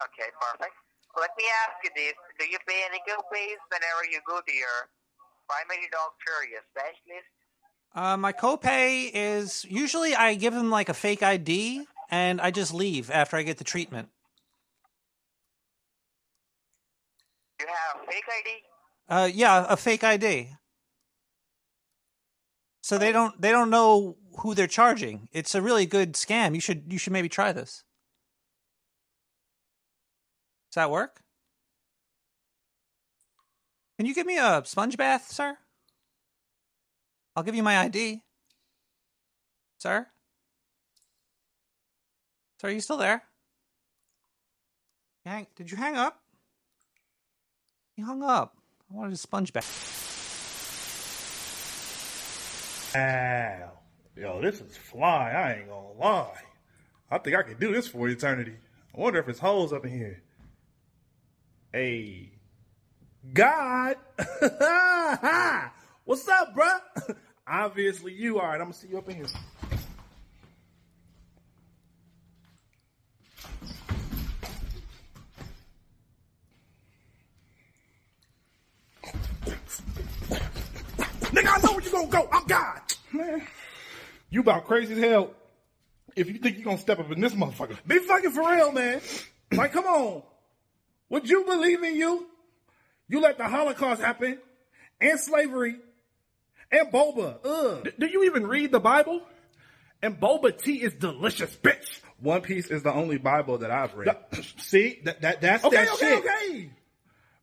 [0.01, 0.77] Okay, perfect.
[1.17, 2.13] Let me ask you this.
[2.39, 4.89] Do you pay any co-pays whenever you go to your
[5.47, 7.31] primary doctor, your specialist?
[7.95, 12.73] Uh, my copay is usually I give them like a fake ID and I just
[12.73, 14.09] leave after I get the treatment.
[17.61, 18.51] You have a fake ID?
[19.07, 20.49] Uh, yeah, a fake ID.
[22.81, 25.29] So they don't they don't know who they're charging.
[25.31, 26.53] It's a really good scam.
[26.53, 27.84] You should you should maybe try this.
[30.75, 31.21] Does that work?
[33.97, 35.57] Can you give me a sponge bath, sir?
[37.33, 38.23] I'll give you my ID.
[39.77, 40.07] Sir?
[42.59, 43.23] Sir, are you still there?
[45.25, 46.19] Hang, did you hang up?
[47.95, 48.57] You hung up.
[48.91, 49.71] I wanted a sponge bath.
[52.93, 53.71] Wow.
[54.17, 55.31] Yo, this is fly.
[55.31, 56.41] I ain't gonna lie.
[57.09, 58.57] I think I can do this for eternity.
[58.93, 60.24] I wonder if it's holes up in here.
[61.75, 62.31] Hey.
[63.33, 63.97] God!
[66.05, 66.79] What's up, bruh?
[67.47, 68.39] Obviously you.
[68.39, 69.25] Alright, I'm gonna see you up in here.
[81.33, 82.29] Nigga, I know where you gonna go.
[82.31, 82.79] I'm God.
[83.11, 83.45] Man,
[84.29, 85.31] you about crazy as hell.
[86.15, 89.01] If you think you gonna step up in this motherfucker, be fucking for real, man.
[89.51, 90.23] Like, come on.
[91.09, 92.27] Would you believe in you?
[93.07, 94.39] You let the Holocaust happen,
[94.99, 95.75] and slavery,
[96.71, 97.37] and boba.
[97.45, 97.87] Ugh.
[97.99, 99.21] do you even read the Bible?
[100.01, 101.99] And boba tea is delicious, bitch.
[102.19, 104.15] One Piece is the only Bible that I've read.
[104.57, 106.19] see, that, that that's okay, that okay, shit.
[106.19, 106.69] okay.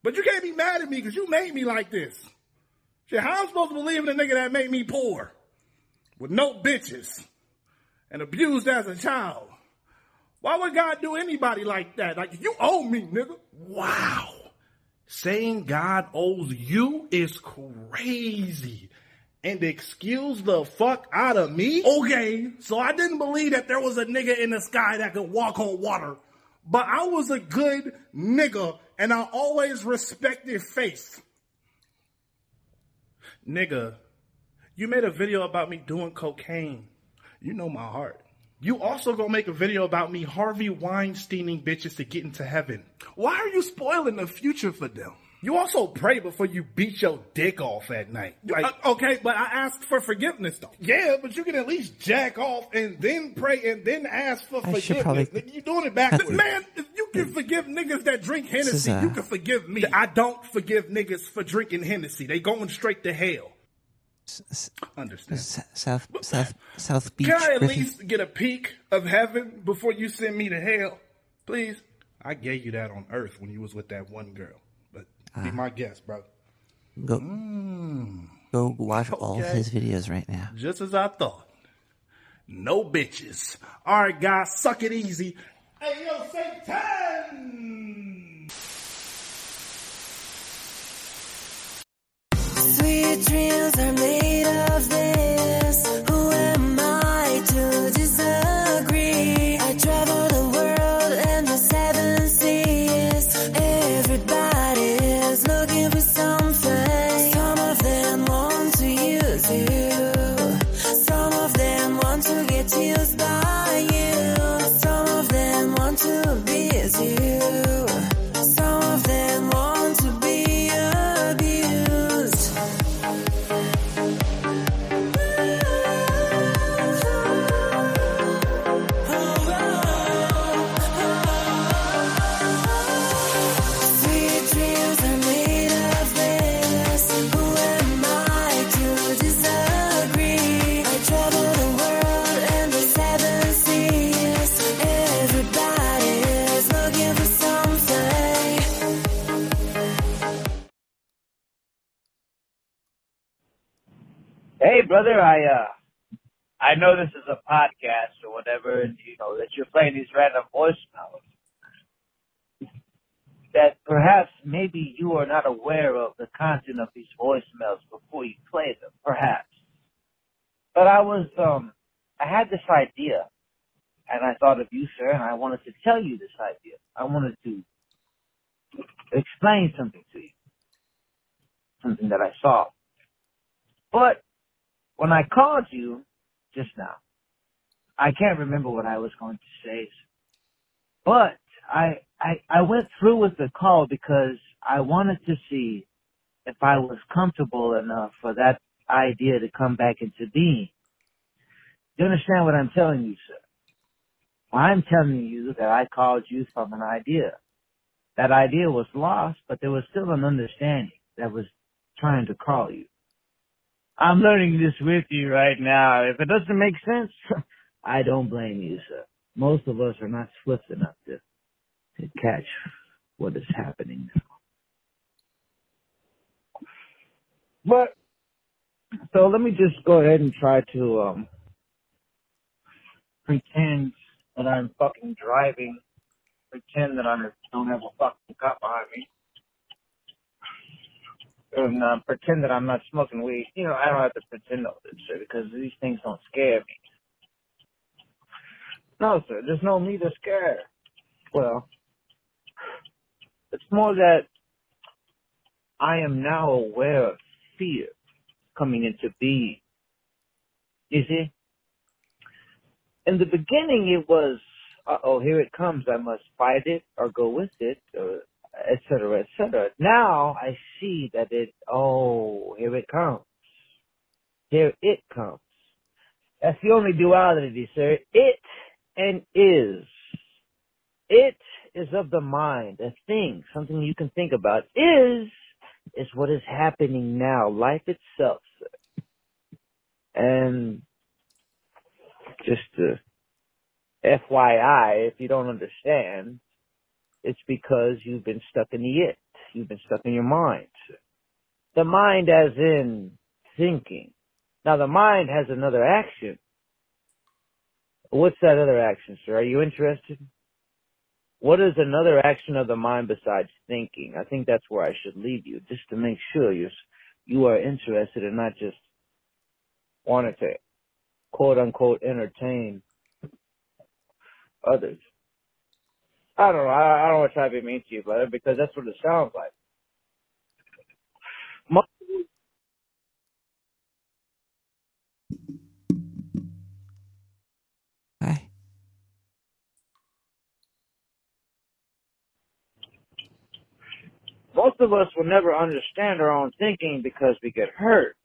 [0.02, 2.18] But you can't be mad at me because you made me like this.
[3.06, 5.32] Shit, how I'm supposed to believe in a nigga that made me poor
[6.18, 7.24] with no bitches
[8.10, 9.48] and abused as a child?
[10.42, 12.16] Why would God do anybody like that?
[12.16, 13.38] Like you owe me, nigga.
[13.52, 14.28] Wow.
[15.06, 18.90] Saying God owes you is crazy.
[19.44, 21.82] And excuse the fuck out of me?
[21.84, 25.30] Okay, so I didn't believe that there was a nigga in the sky that could
[25.30, 26.16] walk on water.
[26.66, 31.22] But I was a good nigga and I always respected faith.
[33.48, 33.96] Nigga,
[34.76, 36.88] you made a video about me doing cocaine.
[37.40, 38.21] You know my heart.
[38.64, 42.84] You also gonna make a video about me Harvey Weinsteining bitches to get into heaven.
[43.16, 45.12] Why are you spoiling the future for them?
[45.44, 48.36] You also pray before you beat your dick off at night.
[48.46, 50.70] Like, Uh, okay, but I asked for forgiveness though.
[50.78, 54.58] Yeah, but you can at least jack off and then pray and then ask for
[54.64, 55.02] I forgiveness.
[55.02, 56.30] probably- Nigga, You doing it backwards.
[56.30, 59.84] Man, if you can forgive niggas that drink This Hennessy, uh, you can forgive me.
[59.92, 62.26] I don't forgive niggas for drinking Hennessy.
[62.26, 63.50] They going straight to hell.
[64.96, 65.38] Understand.
[65.38, 67.28] S- South South South Beach.
[67.28, 67.78] Can I at Griffin.
[67.78, 70.98] least get a peek of heaven before you send me to hell?
[71.46, 71.80] Please?
[72.24, 74.60] I gave you that on earth when you was with that one girl.
[74.92, 75.06] But
[75.42, 75.52] be Ah.
[75.52, 76.22] my guest, bro.
[77.04, 78.28] Go Mm.
[78.52, 80.50] go watch all of his videos right now.
[80.54, 81.48] Just as I thought.
[82.46, 83.56] No bitches.
[83.86, 85.36] All right, guys, suck it easy.
[85.80, 88.48] Hey, yo, Satan!
[92.76, 95.41] Sweet dreams are made of this.
[156.82, 160.44] Know this is a podcast or whatever, and you know that you're playing these random
[160.54, 161.22] voicemails.
[163.54, 168.34] That perhaps maybe you are not aware of the content of these voicemails before you
[168.50, 169.48] play them, perhaps.
[170.74, 171.72] But I was um,
[172.20, 173.28] I had this idea,
[174.08, 176.76] and I thought of you, sir, and I wanted to tell you this idea.
[176.96, 177.62] I wanted to
[179.12, 180.30] explain something to you,
[181.82, 182.66] something that I saw.
[183.92, 184.22] But
[184.96, 186.04] when I called you
[186.54, 186.96] just now,
[187.98, 189.88] I can't remember what I was going to say,
[191.04, 191.38] but
[191.72, 194.36] I, I, I went through with the call because
[194.68, 195.86] I wanted to see
[196.46, 200.68] if I was comfortable enough for that idea to come back into being.
[201.98, 203.52] Do You understand what I'm telling you, sir?
[204.58, 207.32] I'm telling you that I called you from an idea.
[208.16, 211.46] That idea was lost, but there was still an understanding that was
[211.98, 212.86] trying to call you.
[213.98, 216.04] I'm learning this with you right now.
[216.04, 217.12] If it doesn't make sense,
[217.84, 219.04] I don't blame you, sir.
[219.36, 221.18] Most of us are not swift enough to,
[222.00, 222.46] to catch
[223.18, 224.22] what is happening now.
[227.66, 227.96] But,
[229.12, 231.28] so let me just go ahead and try to, um,
[233.26, 233.92] pretend
[234.36, 235.78] that I'm fucking driving,
[236.50, 237.16] pretend that I
[237.52, 239.08] don't have a fucking cop behind me
[241.56, 243.46] and uh, pretend that I'm not smoking weed.
[243.54, 246.60] You know, I don't have to pretend all this shit because these things don't scare
[246.60, 246.76] me.
[249.00, 250.60] No, sir, there's no need to scare.
[251.34, 251.68] Well,
[253.52, 254.20] it's more that
[255.80, 257.16] I am now aware of
[257.58, 257.88] fear
[258.56, 259.58] coming into being.
[260.90, 261.32] You see?
[263.06, 264.38] In the beginning, it was,
[264.86, 265.84] uh oh, here it comes.
[265.92, 268.20] I must fight it or go with it or
[268.54, 269.68] et cetera, et cetera.
[269.78, 273.20] Now I see that it, oh, here it comes.
[274.50, 275.40] Here it comes.
[276.42, 277.98] That's the only duality, sir.
[278.12, 278.40] It
[278.96, 279.86] and is.
[281.08, 281.36] It
[281.74, 284.64] is of the mind, a thing, something you can think about.
[284.74, 285.28] Is,
[285.94, 289.02] is what is happening now, life itself, sir.
[290.14, 290.82] And
[292.44, 292.98] just to
[294.04, 296.40] FYI, if you don't understand,
[297.24, 299.18] it's because you've been stuck in the it.
[299.54, 300.68] You've been stuck in your mind.
[301.74, 303.12] The mind as in
[303.56, 304.12] thinking.
[304.64, 306.38] Now the mind has another action.
[308.10, 309.36] What's that other action, sir?
[309.36, 310.18] Are you interested?
[311.40, 314.14] What is another action of the mind besides thinking?
[314.18, 316.68] I think that's where I should leave you, just to make sure you
[317.26, 318.76] you are interested and not just
[320.04, 320.54] wanted to
[321.32, 322.82] quote unquote entertain
[324.66, 324.98] others.
[326.42, 326.70] I don't know.
[326.70, 328.88] I, I don't want to try to be mean to you, brother, because that's what
[328.88, 329.52] it sounds like.
[331.70, 331.82] Mo-
[338.22, 338.50] Hi.
[344.56, 348.16] Most of us will never understand our own thinking because we get hurt.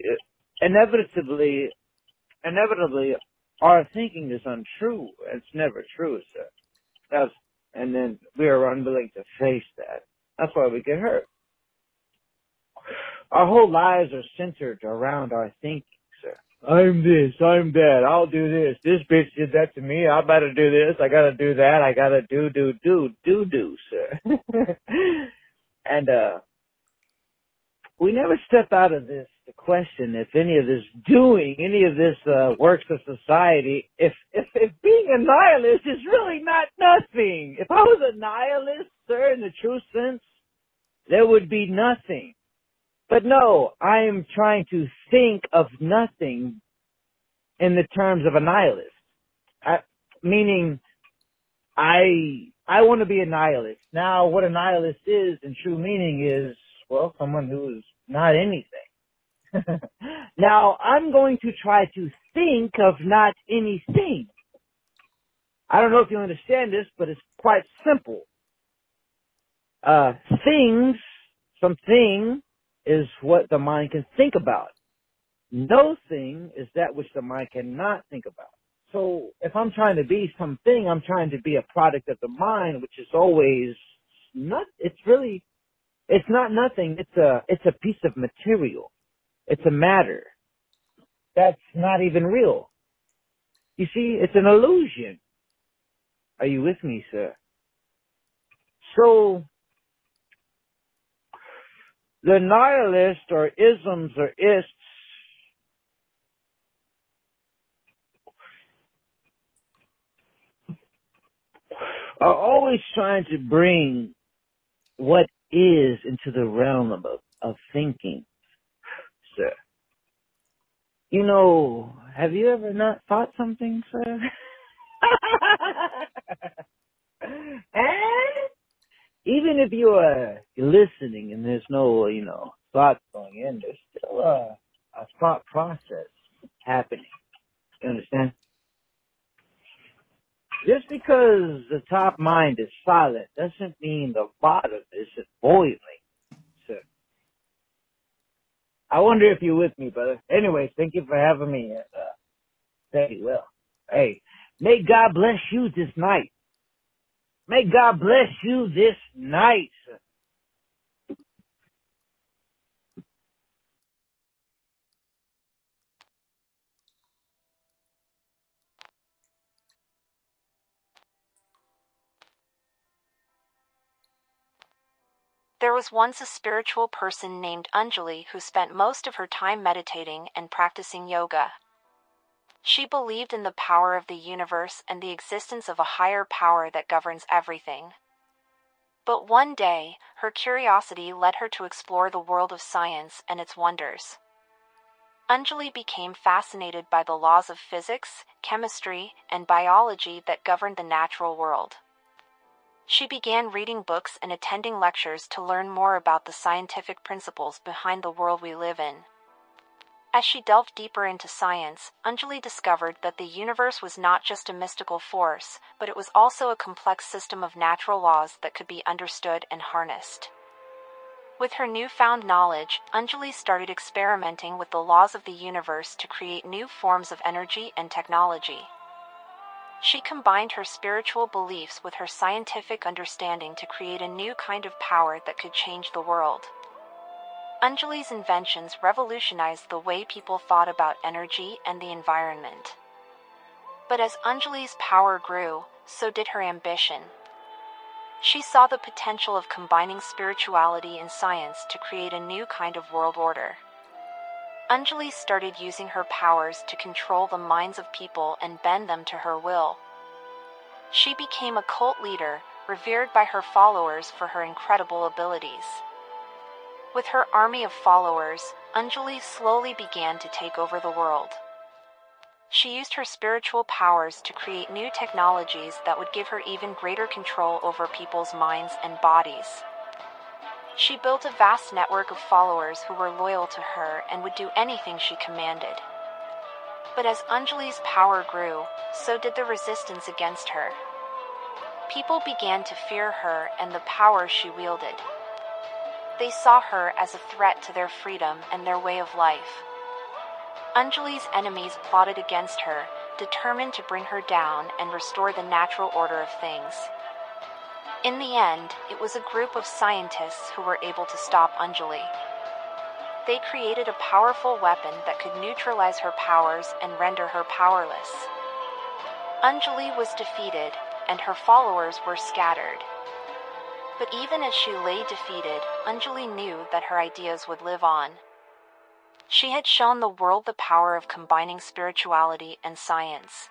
[0.00, 0.18] It,
[0.62, 1.70] inevitably,
[2.44, 3.16] inevitably,
[3.60, 5.08] our thinking is untrue.
[5.32, 6.46] It's never true, sir.
[7.10, 7.32] That's,
[7.74, 10.04] and then we are unwilling to face that.
[10.38, 11.26] That's why we get hurt.
[13.32, 15.82] Our whole lives are centered around our thinking,
[16.22, 16.36] sir.
[16.68, 18.76] I'm this, I'm that, I'll do this.
[18.84, 21.92] This bitch did that to me, I better do this, I gotta do that, I
[21.92, 24.38] gotta do, do, do, do, do, sir.
[25.84, 26.38] and, uh,
[27.98, 31.96] we never step out of this to question if any of this doing, any of
[31.96, 37.56] this uh, works for society, if, if if being a nihilist is really not nothing.
[37.58, 40.22] If I was a nihilist, sir, in the true sense,
[41.08, 42.34] there would be nothing.
[43.08, 46.60] But no, I am trying to think of nothing
[47.60, 48.90] in the terms of a nihilist.
[49.62, 49.78] I,
[50.22, 50.80] meaning,
[51.76, 53.80] I I want to be a nihilist.
[53.92, 56.56] Now, what a nihilist is, in true meaning, is
[56.90, 58.85] well, someone who is not anything.
[60.38, 64.28] now, I'm going to try to think of not anything.
[65.70, 68.22] I don't know if you understand this, but it's quite simple.
[69.82, 70.96] Uh, things,
[71.60, 72.42] something
[72.86, 74.70] is what the mind can think about.
[75.52, 78.48] No thing is that which the mind cannot think about.
[78.92, 82.28] So if I'm trying to be something, I'm trying to be a product of the
[82.28, 83.74] mind, which is always
[84.34, 85.42] not, it's really
[86.08, 86.96] it's not nothing.
[86.98, 88.90] It's a, it's a piece of material.
[89.48, 90.24] It's a matter.
[91.36, 92.70] That's not even real.
[93.76, 95.20] You see, it's an illusion.
[96.40, 97.34] Are you with me, sir?
[98.96, 99.44] So,
[102.22, 104.70] the nihilists or isms or ists
[112.20, 114.14] are always trying to bring
[114.98, 117.04] what is into the realm of,
[117.42, 118.26] of thinking,
[119.36, 119.52] sir.
[121.10, 124.20] You know, have you ever not thought something, sir?
[127.74, 128.50] and
[129.26, 134.20] even if you are listening and there's no, you know, thoughts going in, there's still
[134.20, 134.58] a,
[134.98, 136.08] a thought process
[136.64, 137.04] happening.
[137.82, 138.32] You understand?
[140.66, 145.78] Just because the top mind is silent doesn't mean the bottom isn't boiling.
[148.90, 150.20] I wonder if you're with me, brother.
[150.30, 151.70] Anyways, thank you for having me.
[151.70, 152.12] And, uh,
[152.92, 153.46] very well.
[153.90, 154.22] Hey,
[154.60, 156.32] may God bless you this night.
[157.48, 159.98] May God bless you this night, sir.
[175.58, 180.28] There was once a spiritual person named Anjali who spent most of her time meditating
[180.34, 181.54] and practicing yoga.
[182.60, 186.68] She believed in the power of the universe and the existence of a higher power
[186.70, 187.94] that governs everything.
[189.06, 193.56] But one day, her curiosity led her to explore the world of science and its
[193.56, 194.18] wonders.
[195.30, 201.34] Anjali became fascinated by the laws of physics, chemistry, and biology that govern the natural
[201.34, 201.78] world.
[202.88, 208.02] She began reading books and attending lectures to learn more about the scientific principles behind
[208.02, 209.04] the world we live in.
[210.14, 214.54] As she delved deeper into science, Anjali discovered that the universe was not just a
[214.54, 218.86] mystical force, but it was also a complex system of natural laws that could be
[218.86, 220.30] understood and harnessed.
[221.38, 226.46] With her newfound knowledge, Anjali started experimenting with the laws of the universe to create
[226.46, 228.68] new forms of energy and technology.
[229.80, 234.78] She combined her spiritual beliefs with her scientific understanding to create a new kind of
[234.80, 236.42] power that could change the world.
[237.62, 242.76] Anjali's inventions revolutionized the way people thought about energy and the environment.
[243.88, 247.02] But as Anjali's power grew, so did her ambition.
[248.20, 252.92] She saw the potential of combining spirituality and science to create a new kind of
[252.92, 253.56] world order.
[254.68, 259.18] Anjali started using her powers to control the minds of people and bend them to
[259.18, 259.78] her will.
[260.90, 265.64] She became a cult leader, revered by her followers for her incredible abilities.
[266.96, 268.42] With her army of followers,
[268.74, 271.28] Anjali slowly began to take over the world.
[272.48, 277.06] She used her spiritual powers to create new technologies that would give her even greater
[277.06, 279.62] control over people's minds and bodies.
[280.76, 284.50] She built a vast network of followers who were loyal to her and would do
[284.54, 285.80] anything she commanded.
[286.94, 290.72] But as Anjali's power grew, so did the resistance against her.
[291.88, 294.94] People began to fear her and the power she wielded.
[296.18, 299.64] They saw her as a threat to their freedom and their way of life.
[300.74, 302.84] Anjali's enemies plotted against her,
[303.18, 306.74] determined to bring her down and restore the natural order of things.
[308.06, 312.06] In the end, it was a group of scientists who were able to stop Anjali.
[313.26, 318.28] They created a powerful weapon that could neutralize her powers and render her powerless.
[319.42, 320.70] Anjali was defeated,
[321.08, 322.78] and her followers were scattered.
[323.98, 328.12] But even as she lay defeated, Anjali knew that her ideas would live on.
[329.26, 333.48] She had shown the world the power of combining spirituality and science.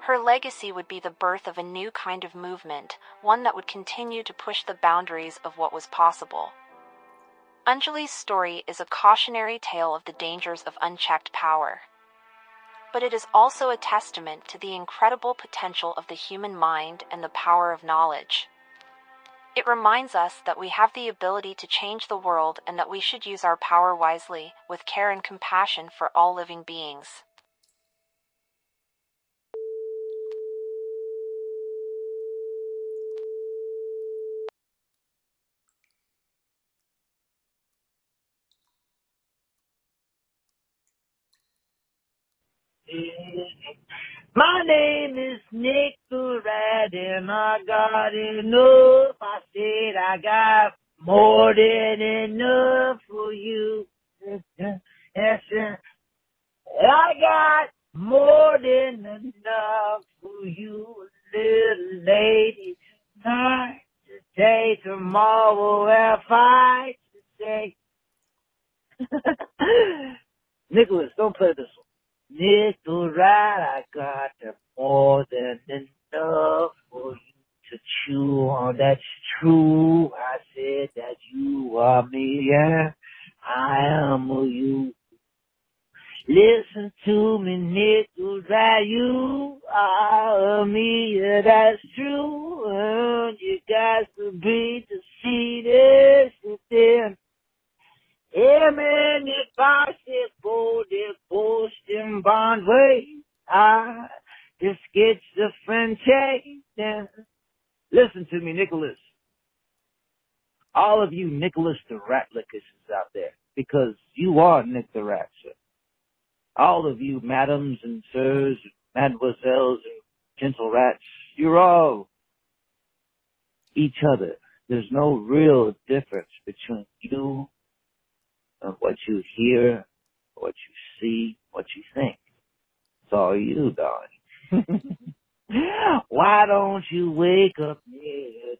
[0.00, 3.66] Her legacy would be the birth of a new kind of movement, one that would
[3.66, 6.52] continue to push the boundaries of what was possible.
[7.66, 11.82] Anjali's story is a cautionary tale of the dangers of unchecked power.
[12.94, 17.22] But it is also a testament to the incredible potential of the human mind and
[17.22, 18.48] the power of knowledge.
[19.54, 23.00] It reminds us that we have the ability to change the world and that we
[23.00, 27.24] should use our power wisely, with care and compassion for all living beings.
[44.34, 49.16] My name is Nick Rat and I got enough.
[49.20, 50.72] I said I got
[51.04, 53.86] more than enough for you.
[56.82, 62.76] I got more than enough for you, little lady.
[63.22, 63.82] Tonight,
[64.36, 66.96] today, tomorrow, we'll fight
[67.38, 67.76] today.
[70.70, 71.87] Nicholas, don't play this one.
[72.30, 74.32] Nickel right, I got
[74.78, 78.78] more than enough for you to chew on.
[78.78, 79.00] That's
[79.40, 80.12] true.
[80.14, 82.94] I said that you are me, and
[83.44, 84.94] I am you.
[86.28, 92.64] Listen to me, nickel right, you are me, yeah, that's true.
[92.68, 96.32] And you got to be this
[96.70, 97.16] then.
[98.38, 99.26] Amen.
[99.26, 99.86] If I
[100.42, 103.06] bold, if boasting bond way,
[103.48, 104.06] I
[104.60, 105.98] just get the French.
[107.90, 108.96] Listen to me, Nicholas.
[110.74, 115.50] All of you Nicholas the Ratlickuses out there, because you are Nick the Rat, sir.
[116.56, 118.56] All of you madams and sirs,
[118.94, 120.02] mademoiselles and
[120.38, 121.02] gentle rats,
[121.34, 122.08] you're all
[123.74, 124.36] each other.
[124.68, 127.48] There's no real difference between you
[128.62, 129.86] of what you hear,
[130.34, 132.18] what you see, what you think.
[133.04, 134.98] It's all you, darling.
[136.08, 137.80] Why don't you wake up,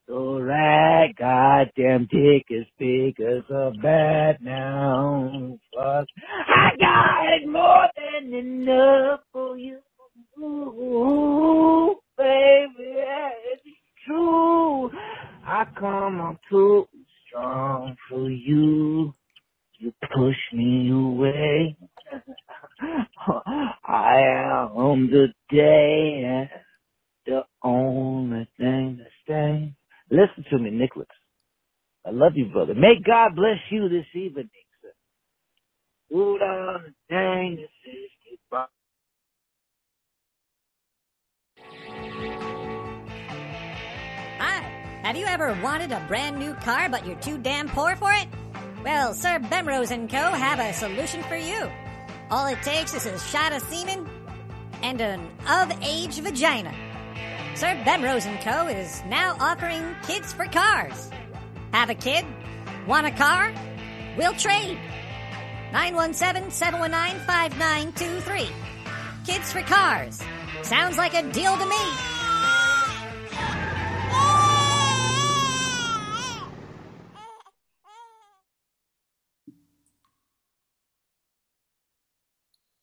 [0.08, 1.10] little rat?
[1.18, 5.58] Goddamn dick as big as a bat now.
[5.74, 6.06] Fuck.
[6.48, 9.78] I got more than enough for you.
[10.40, 12.94] Ooh, baby,
[13.52, 13.62] it's
[14.06, 14.90] true.
[15.44, 16.88] I come on too
[17.26, 19.14] strong for you.
[19.78, 21.76] You push me away.
[23.84, 24.20] I
[24.76, 26.50] am the day,
[27.26, 29.72] the only thing that stays.
[30.10, 31.08] Listen to me, Nicholas.
[32.06, 32.74] I love you, brother.
[32.74, 34.50] May God bless you this evening,
[34.82, 34.92] sir.
[38.30, 38.66] Goodbye.
[44.38, 45.00] Hi.
[45.04, 48.28] Have you ever wanted a brand new car but you're too damn poor for it?
[48.84, 50.16] Well, Sir Bemrose and Co.
[50.16, 51.68] have a solution for you.
[52.30, 54.08] All it takes is a shot of semen
[54.82, 56.72] and an of-age vagina.
[57.54, 58.68] Sir Bemrose and Co.
[58.68, 61.10] is now offering kids for cars.
[61.72, 62.24] Have a kid?
[62.86, 63.52] Want a car?
[64.16, 64.78] We'll trade.
[65.72, 68.48] 917-719-5923.
[69.26, 70.22] Kids for cars.
[70.62, 72.17] Sounds like a deal to me.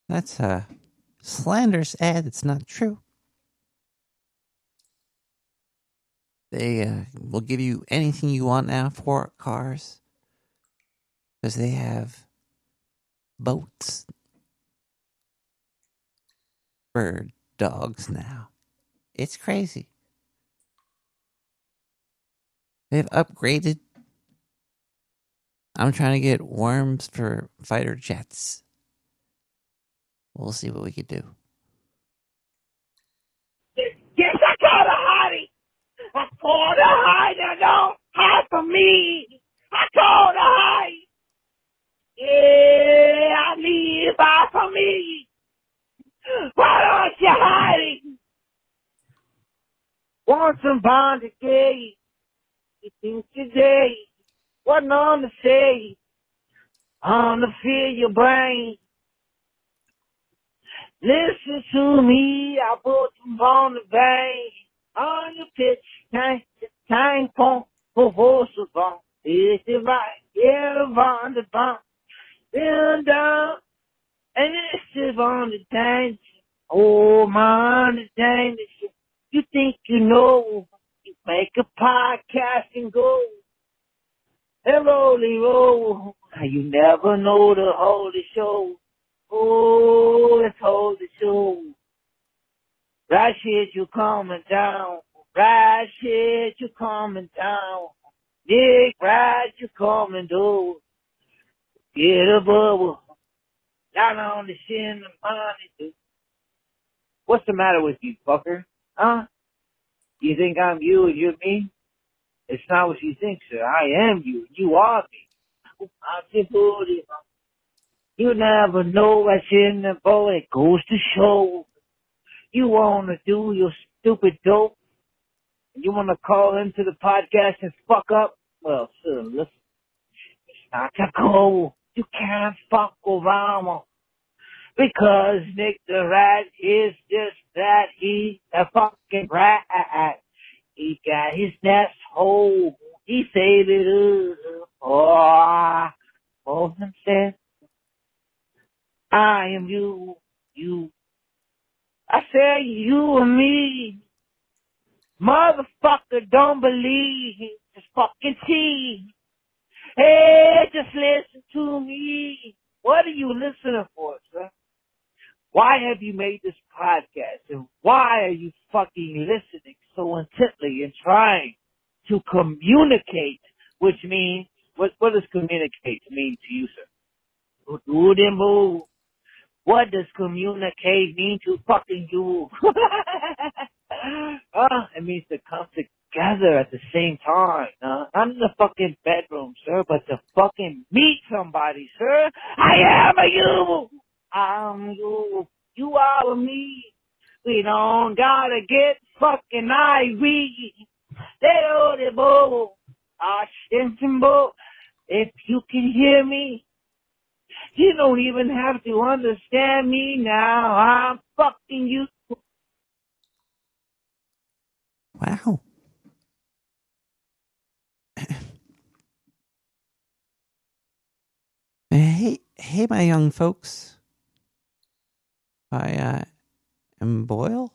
[0.08, 0.68] That's a
[1.22, 2.28] slanderous ad.
[2.28, 2.99] It's not true.
[6.51, 9.99] They uh, will give you anything you want now for cars
[11.41, 12.26] because they have
[13.39, 14.06] boats
[16.93, 17.28] for
[17.58, 18.49] dogs now.
[19.14, 19.89] It's crazy.
[22.91, 23.80] They've upgraded.
[25.76, 28.64] I'm trying to get worms for fighter jets.
[30.36, 31.23] We'll see what we can do.
[34.17, 35.49] Yes, I caught a hottie.
[36.15, 37.38] I caught a hottie.
[37.39, 39.27] Now don't hide from me.
[39.73, 41.07] I caught a hottie.
[42.17, 45.27] Yeah, I need buy from me.
[46.55, 48.17] Why don't you hiding?
[50.27, 51.95] Want some bond today?
[52.81, 53.95] You think today?
[54.65, 55.97] What on to say?
[57.03, 58.77] On to feel your brain.
[61.01, 64.53] Listen to me, I put them on the bank,
[64.95, 65.83] on the pitch,
[66.13, 66.43] tank,
[66.89, 68.99] tank pump, for horse bone.
[69.23, 70.21] Is it right?
[70.35, 71.79] Yeah, on the bump,
[72.53, 73.55] down, down,
[74.35, 76.19] and this is on the dance.
[76.69, 78.59] Oh, my, on the dance.
[79.31, 80.67] You think you know,
[81.03, 83.21] you make a podcast and go.
[84.65, 88.75] And rolly roll, you never know the holy show.
[89.32, 91.73] Oh, let's hold the.
[93.09, 94.99] Right shit, you coming down.
[95.36, 97.89] Right shit, you coming down.
[98.47, 100.76] Nick, right, you coming down.
[101.95, 103.01] Get a bubble.
[103.93, 105.93] Down on the shin and money.
[107.26, 108.65] What's the matter with you, fucker?
[108.95, 109.26] Huh?
[110.19, 111.69] You think I'm you and you're me?
[112.47, 113.63] It's not what you think, sir.
[113.63, 114.47] I am you.
[114.53, 115.19] You are me.
[115.82, 117.24] I'm
[118.18, 120.30] you never know what's in the bowl.
[120.30, 121.68] It goes to show.
[122.51, 124.78] You want to do your stupid dope.
[125.76, 128.38] You want to call into the podcast and fuck up?
[128.61, 129.47] Well, sir, listen.
[130.47, 131.76] It's not to go.
[131.95, 133.82] You can't fuck around.
[134.78, 137.88] Because Nick the Rat is just that.
[137.97, 139.63] He's a fucking rat.
[140.74, 142.78] He got his nest hole.
[143.05, 143.88] He saved it
[144.82, 145.93] up.
[146.45, 147.34] For himself
[149.16, 150.16] I am you,
[150.55, 150.91] you.
[152.09, 153.99] I said you and me.
[155.22, 157.36] Motherfucker, don't believe.
[157.74, 159.07] Just fucking tea.
[159.95, 162.57] Hey, just listen to me.
[162.82, 164.49] What are you listening for, sir?
[165.53, 167.49] Why have you made this podcast?
[167.49, 171.55] And why are you fucking listening so intently and trying
[172.09, 173.39] to communicate?
[173.80, 177.80] Which means, what, what does communicate mean to you, sir?
[177.88, 178.82] Do them move.
[179.66, 182.49] What does communicate mean to fucking you?
[184.55, 187.70] uh, it means to come together at the same time.
[187.82, 192.32] Uh, not in the fucking bedroom, sir, but to fucking meet somebody, sir.
[192.57, 193.89] I am a you.
[194.34, 195.47] I'm you.
[195.76, 196.84] You are me.
[197.45, 200.74] We don't gotta get fucking Ivy.
[201.41, 202.78] They know the bull.
[205.09, 206.64] If you can hear me,
[207.76, 210.76] you don't even have to understand me now.
[210.76, 212.07] I'm fucking you.
[215.19, 215.61] Wow.
[221.89, 223.97] hey, hey, my young folks.
[225.71, 226.23] I uh,
[227.01, 227.73] am Boyle.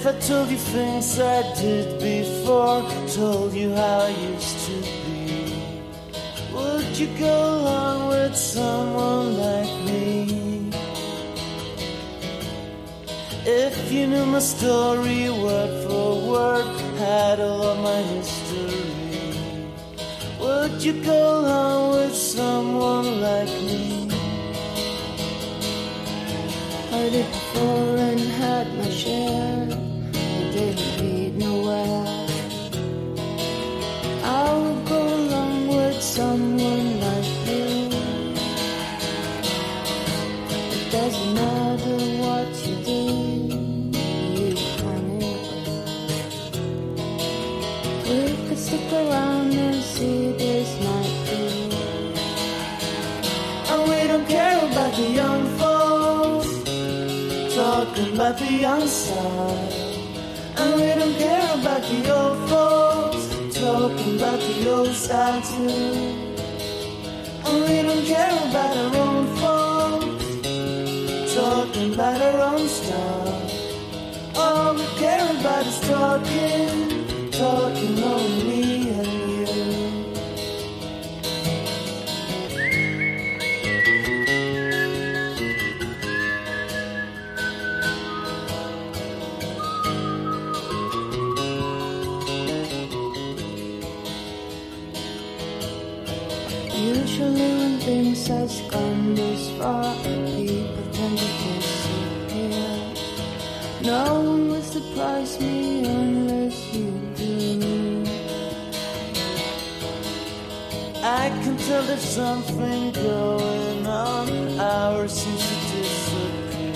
[0.00, 2.80] If I told you things I did before,
[3.14, 5.92] told you how I used to be,
[6.54, 10.70] would you go along with someone like me?
[13.44, 19.36] If you knew my story word for word, had all of my history,
[20.40, 24.08] would you go along with someone like me?
[26.90, 29.79] Heard it before and had my share.
[49.00, 51.70] Around and see this night through.
[53.70, 56.50] And we don't care about the young folks
[57.54, 59.72] talking about the young side.
[60.58, 63.24] And we don't care about the old folks
[63.58, 66.30] talking about the old side too.
[67.46, 70.10] And we don't care about our own folks
[71.34, 73.50] talking about our own stuff.
[74.36, 76.99] All we care about is talking,
[77.40, 79.46] talking only me and you.
[96.76, 102.68] Usually when things has gone this far, people tend to disappear.
[103.82, 105.86] No one will surprise me
[111.70, 114.58] I tell there's something going on.
[114.58, 116.74] Ours seems to disappear.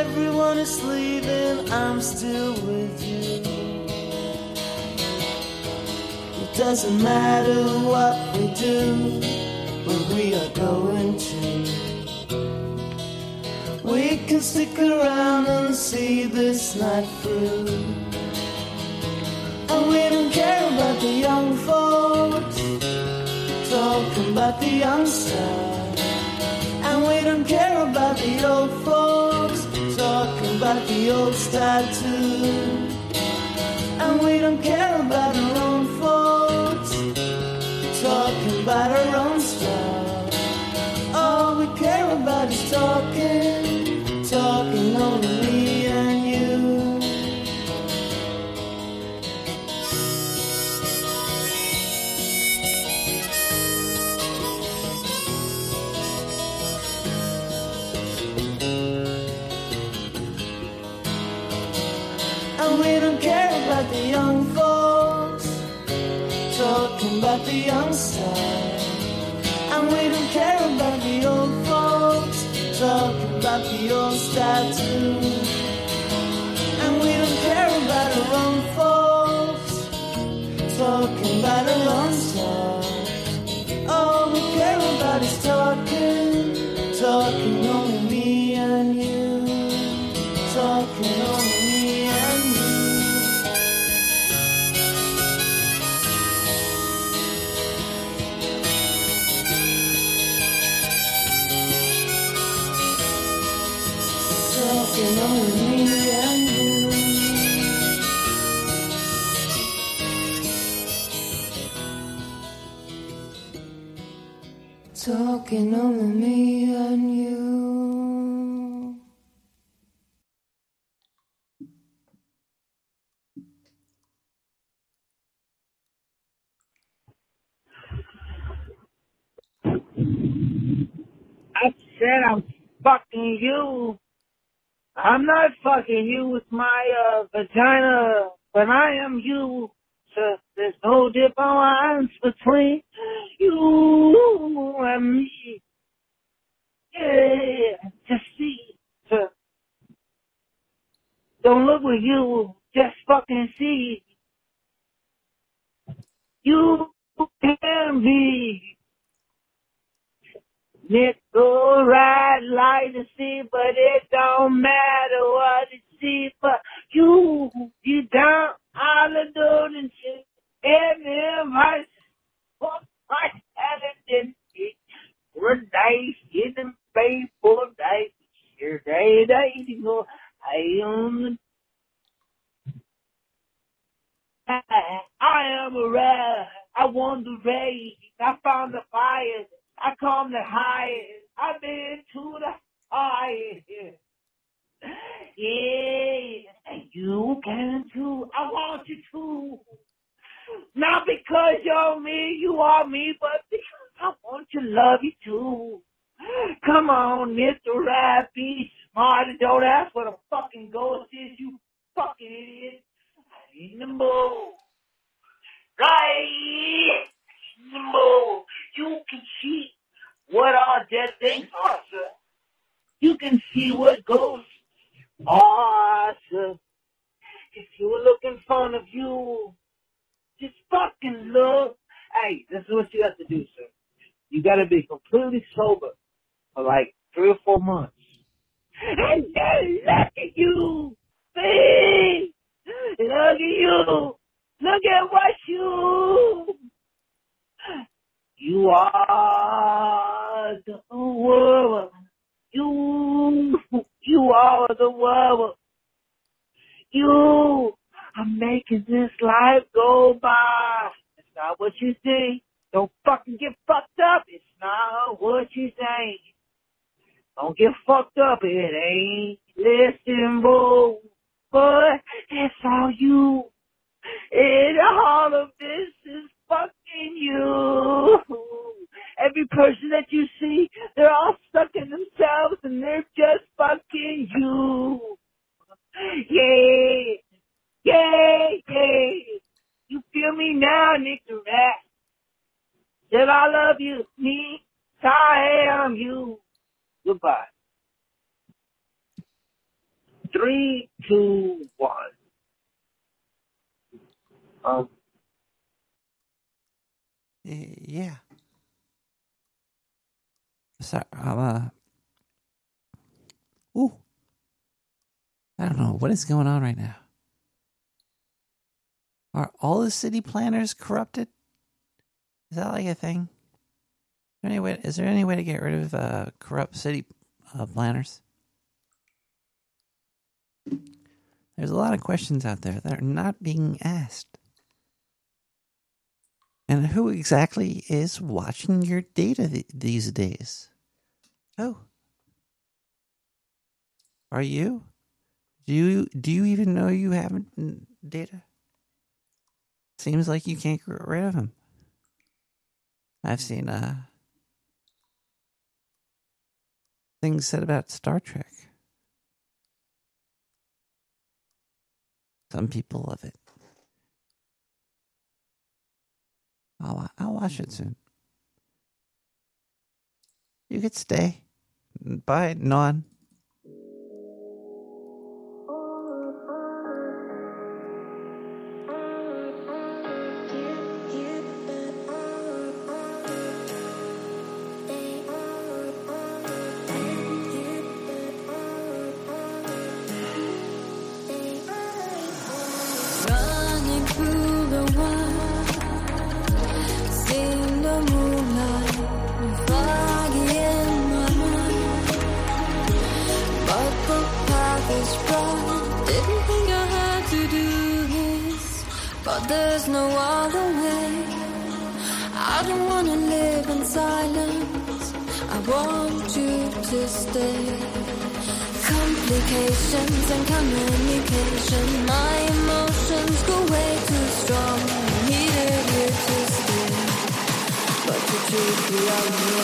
[0.00, 3.42] Everyone is leaving, I'm still with you.
[6.42, 7.62] It doesn't matter
[7.92, 9.20] what we do,
[9.86, 11.44] where we are going to.
[13.84, 17.68] We can stick around and see this night through.
[19.68, 22.49] And we don't care about the young folks
[24.00, 25.98] talking about the young side.
[26.88, 29.60] And we don't care about the old folks
[29.96, 32.88] talking about the old style too.
[34.02, 36.90] And we don't care about our own folks
[38.02, 40.30] talking about our own style.
[41.14, 43.09] All we care about is talking,
[67.70, 68.19] young.
[135.04, 139.70] I'm not fucking you with my uh, vagina, but I am you.
[140.14, 140.22] So
[140.56, 142.82] there's no difference between
[143.40, 145.62] you and me.
[146.94, 148.58] Yeah, just see.
[149.10, 149.16] So
[151.44, 154.02] don't look with you, just fucking see.
[156.44, 156.88] You
[157.42, 158.78] can be
[160.90, 166.30] nickel right like the sea, but it don't matter what it see.
[166.42, 166.60] But
[166.92, 167.50] you,
[167.84, 170.26] you down all the doing and shit.
[170.64, 171.84] And them I
[172.60, 173.30] fuck my
[174.08, 174.34] then
[175.36, 178.12] we're nice in the faithful night.
[178.58, 180.06] Here they they go.
[180.44, 181.38] I am
[184.48, 186.48] I am a rat.
[186.76, 187.94] I won the race.
[188.20, 189.46] I found the fire.
[189.80, 191.26] I come the highest.
[191.38, 192.52] I've been to the
[192.90, 193.66] highest.
[195.36, 198.28] Yeah, and you can too.
[198.38, 199.60] I want you to.
[200.74, 203.62] Not because you're me, you are me, but because
[204.00, 205.82] I want to love you too.
[206.66, 207.84] Come on, Mr.
[207.86, 211.58] Rat, be smart and don't ask what a fucking ghost is, you
[211.96, 212.84] fucking idiot.
[213.78, 214.54] The mood.
[215.80, 217.06] Right
[217.74, 218.44] in mood.
[218.76, 219.70] You can see
[220.30, 222.08] what all dead things are, sir.
[223.00, 224.46] You can see what ghosts
[225.26, 226.54] are, sir.
[227.54, 229.54] If you were looking fun of you,
[230.40, 231.76] just fucking look.
[232.14, 233.66] Hey, this is what you have to do, sir.
[234.30, 235.90] You gotta be completely sober
[236.54, 237.94] for like three or four months.
[238.82, 240.96] And then look at you!
[241.34, 242.32] See?
[242.66, 244.14] Look at you!
[244.60, 246.54] Look at what you...
[248.42, 251.90] You are the world.
[252.52, 253.60] You,
[254.00, 255.56] you are the world.
[256.90, 257.74] You
[258.16, 260.88] are making this life go by.
[261.18, 262.42] It's not what you think.
[262.72, 264.24] Don't fucking get fucked up.
[264.26, 266.20] It's not what you think.
[267.36, 268.38] Don't get fucked up.
[268.42, 270.98] It ain't listen, bro.
[271.52, 272.00] But
[272.30, 273.44] it's all you.
[274.32, 276.30] And all of this is
[276.90, 278.20] fucking you.
[279.18, 285.16] Every person that you see, they're all stuck in themselves and they're just fucking you.
[286.30, 287.14] Yeah.
[287.84, 289.10] Yeah, yeah.
[289.88, 291.76] You feel me now, Nick Rat?
[293.12, 294.62] Said I love you, me,
[295.02, 296.40] I am you.
[297.06, 297.46] Goodbye.
[300.32, 301.94] Three, two, one.
[304.64, 304.88] Um,
[307.50, 308.16] Yeah.
[310.80, 311.68] Sorry, I'm, uh.
[313.76, 313.92] Ooh.
[315.58, 316.96] I don't know what is going on right now.
[319.34, 321.28] Are all the city planners corrupted?
[322.50, 323.28] Is that like a thing?
[323.28, 327.04] Is there any way, is there any way to get rid of uh, corrupt city
[327.56, 328.22] uh, planners?
[331.56, 334.29] There's a lot of questions out there that are not being asked.
[336.70, 340.68] And who exactly is watching your data th- these days?
[341.58, 341.78] Oh.
[344.30, 344.84] Are you?
[345.66, 347.42] Do you do you even know you have
[348.08, 348.44] data?
[349.98, 351.52] Seems like you can't get rid of them.
[353.24, 354.02] I've seen uh
[357.20, 358.52] things said about Star Trek.
[362.52, 363.49] Some people love it.
[366.80, 367.72] I'll I'll watch it mm.
[367.72, 367.96] soon.
[370.68, 371.42] You could stay.
[372.00, 373.04] Bye, non.
[429.30, 429.59] Thank you.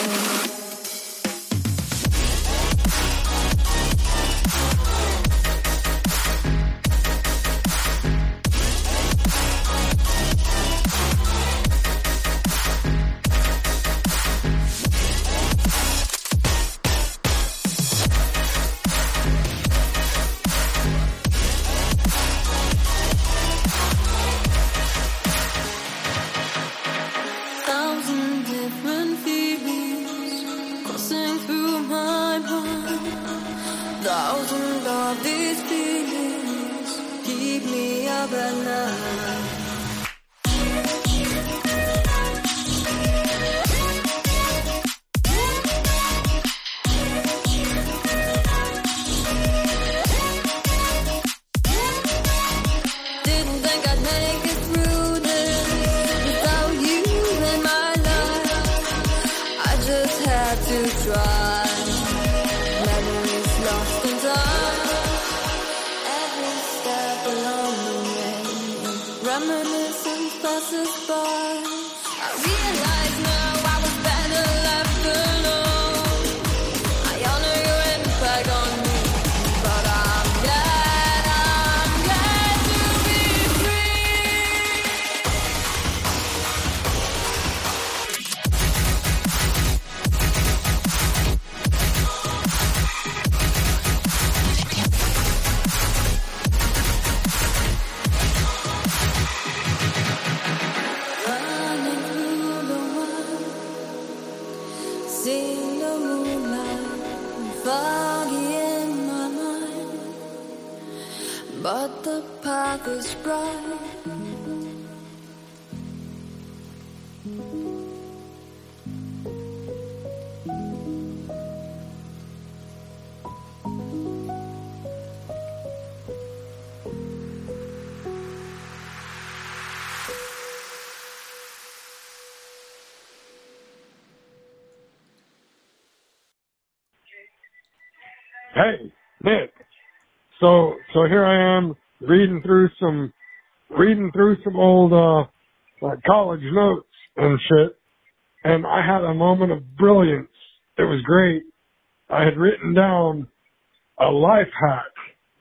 [154.37, 154.93] Life hack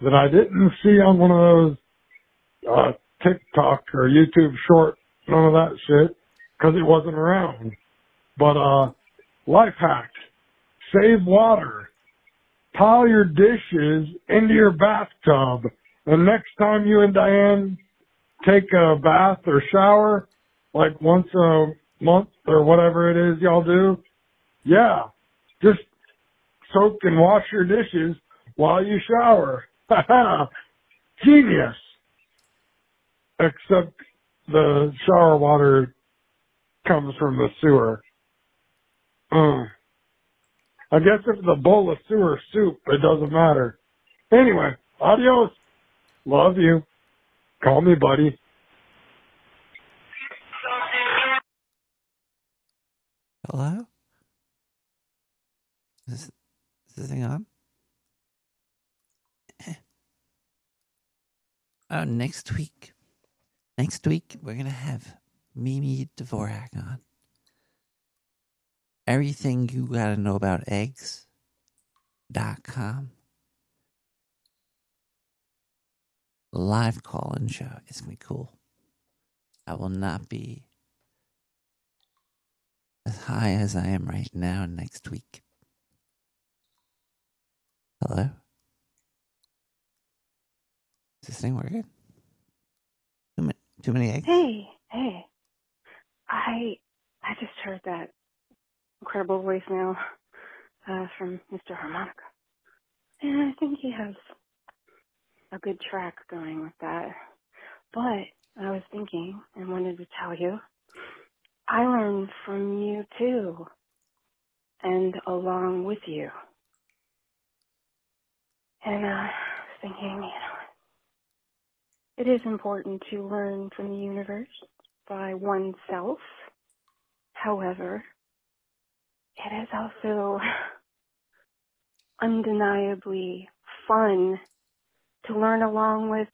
[0.02, 1.76] that I didn't see on one of those
[2.68, 2.92] uh
[3.22, 4.96] TikTok or YouTube short,
[5.28, 6.16] none of that shit,
[6.58, 7.72] because it wasn't around.
[8.38, 8.92] But uh
[9.46, 10.10] life hack.
[10.92, 11.90] Save water
[12.76, 15.70] pile your dishes into your bathtub.
[16.06, 17.78] And next time you and Diane
[18.46, 20.28] take a bath or shower,
[20.74, 21.66] like once a
[22.00, 23.98] month or whatever it is y'all do,
[24.64, 25.04] yeah,
[25.62, 25.80] just
[26.72, 28.16] soak and wash your dishes
[28.56, 29.64] while you shower.
[31.24, 31.74] Genius.
[33.38, 33.92] Except
[34.48, 35.94] the shower water
[36.86, 38.00] comes from the sewer.
[39.32, 39.64] Uh.
[40.92, 43.78] I guess if it's a bowl of sewer soup, it doesn't matter.
[44.32, 44.70] Anyway,
[45.00, 45.50] adios.
[46.24, 46.82] Love you.
[47.62, 48.38] Call me buddy.
[53.50, 53.86] Hello?
[56.08, 56.30] Is, is
[56.96, 57.46] this thing on?
[61.88, 62.92] Oh, next week.
[63.78, 65.16] Next week, we're going to have
[65.54, 66.98] Mimi Dvorak on.
[69.06, 71.26] Everything you got to know about eggs.
[72.32, 73.12] Dot com.
[76.52, 77.70] Live call in show.
[77.86, 78.52] It's going to be cool.
[79.66, 80.64] I will not be
[83.06, 85.42] as high as I am right now next week.
[88.00, 88.30] Hello?
[91.26, 91.84] Is this thing working?
[93.36, 94.26] Too many, too many eggs?
[94.26, 95.26] Hey, hey.
[96.28, 96.76] I
[97.22, 98.10] I just heard that
[99.02, 99.96] incredible voicemail
[100.88, 101.76] uh, from Mr.
[101.76, 102.22] Harmonica.
[103.22, 104.14] And I think he has
[105.52, 107.08] a good track going with that.
[107.94, 110.58] But I was thinking and wanted to tell you.
[111.68, 113.66] I learned from you too,
[114.82, 116.30] and along with you.
[118.84, 120.55] And uh, I was thinking, you know,
[122.18, 124.48] it is important to learn from the universe
[125.08, 126.18] by oneself.
[127.32, 128.04] However,
[129.36, 130.38] it is also
[132.22, 133.48] undeniably
[133.88, 134.38] fun
[135.26, 136.28] to learn along with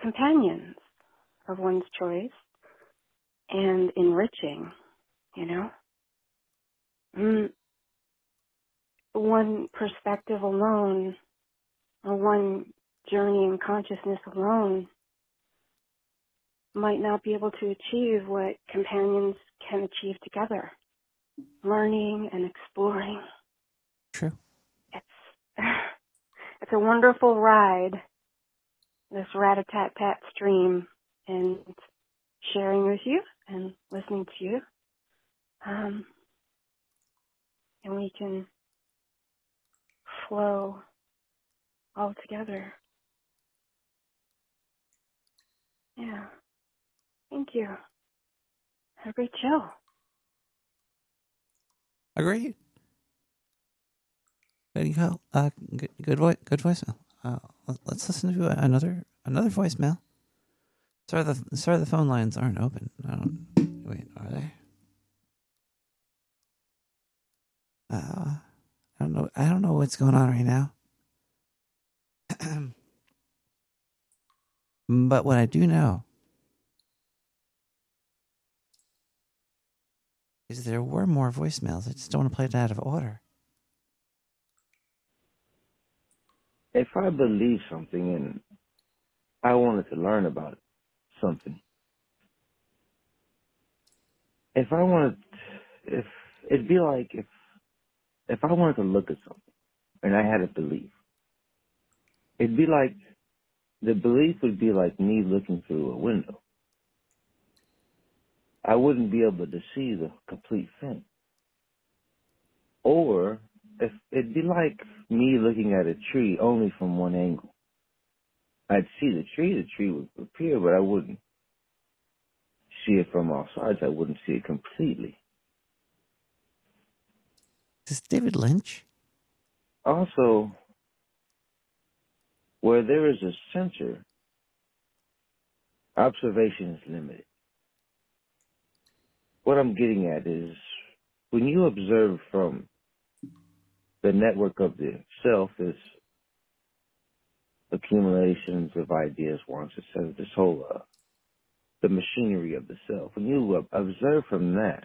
[0.00, 0.76] companions
[1.48, 2.30] of one's choice
[3.50, 4.70] and enriching,
[5.36, 5.70] you know?
[7.18, 7.50] Mm,
[9.14, 11.16] one perspective alone,
[12.04, 12.66] or one
[13.10, 14.88] journey in consciousness alone,
[16.74, 19.36] might not be able to achieve what companions
[19.68, 20.72] can achieve together.
[21.62, 23.20] Learning and exploring.
[24.12, 24.32] True.
[26.62, 27.92] It's a wonderful ride,
[29.10, 30.86] this rat-a-tat-tat stream,
[31.28, 31.58] and
[32.54, 34.60] sharing with you and listening to you.
[35.66, 36.06] Um,
[37.84, 38.46] and we can
[40.26, 40.82] flow
[41.96, 42.72] all together.
[45.96, 46.24] Yeah.
[47.30, 47.66] Thank you.
[48.96, 49.64] Have a great show.
[52.16, 52.54] Agreed.
[54.74, 55.20] There you go.
[55.32, 56.36] Uh, good, good voice.
[56.44, 56.96] Good voicemail.
[57.22, 59.98] Uh, let- let's listen to another another voicemail.
[61.08, 62.90] Sorry, the sorry the phone lines aren't open.
[63.06, 63.46] I don't.
[63.84, 64.52] Wait, are they?
[67.90, 68.36] Uh,
[68.98, 69.28] I don't know.
[69.36, 70.72] I don't know what's going on right now.
[74.88, 76.04] but what I do know
[80.48, 81.88] is there were more voicemails.
[81.88, 83.22] I just don't want to play it out of order.
[86.74, 88.40] if I believe something and
[89.42, 90.58] I wanted to learn about
[91.20, 91.60] something,
[94.56, 95.16] if I wanted,
[95.86, 96.04] if
[96.50, 97.26] it'd be like if
[98.28, 99.54] if I wanted to look at something
[100.02, 100.90] and I had a belief,
[102.38, 102.96] it'd be like
[103.84, 106.42] the belief would be like me looking through a window.
[108.64, 111.04] I wouldn't be able to see the complete thing.
[112.84, 113.40] Or
[113.80, 114.78] if it'd be like
[115.10, 117.54] me looking at a tree only from one angle.
[118.70, 121.18] I'd see the tree, the tree would appear, but I wouldn't
[122.86, 123.78] see it from all sides.
[123.82, 125.18] I wouldn't see it completely.
[127.88, 128.86] Is this David Lynch?
[129.84, 130.52] Also,
[132.64, 134.02] where there is a center,
[135.98, 137.26] observation is limited.
[139.42, 140.56] What I'm getting at is
[141.28, 142.66] when you observe from
[144.02, 145.74] the network of the self is
[147.70, 150.14] accumulations of ideas, wants, etc.
[150.16, 150.78] This whole uh,
[151.82, 153.12] the machinery of the self.
[153.14, 154.84] When you observe from that,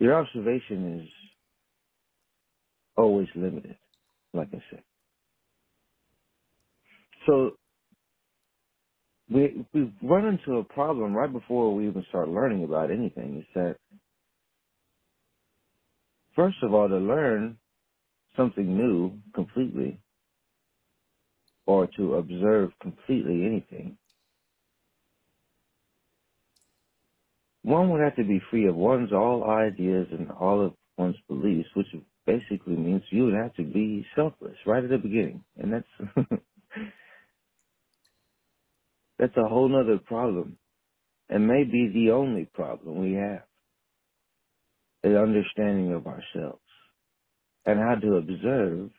[0.00, 1.08] your observation is
[2.96, 3.76] always limited,
[4.36, 4.82] like I said.
[7.26, 7.52] So
[9.30, 13.38] we we run into a problem right before we even start learning about anything.
[13.40, 13.76] Is that
[16.36, 17.58] first of all, to learn
[18.36, 20.00] something new completely,
[21.66, 23.98] or to observe completely anything,
[27.62, 31.68] one would have to be free of one's all ideas and all of one's beliefs,
[31.76, 31.88] which
[32.26, 35.44] basically means you would have to be selfless right at the beginning.
[35.58, 36.16] And that's
[39.18, 40.58] that's a whole nother problem.
[41.28, 43.42] And maybe the only problem we have.
[45.02, 46.60] The understanding of ourselves
[47.66, 48.90] and how to observe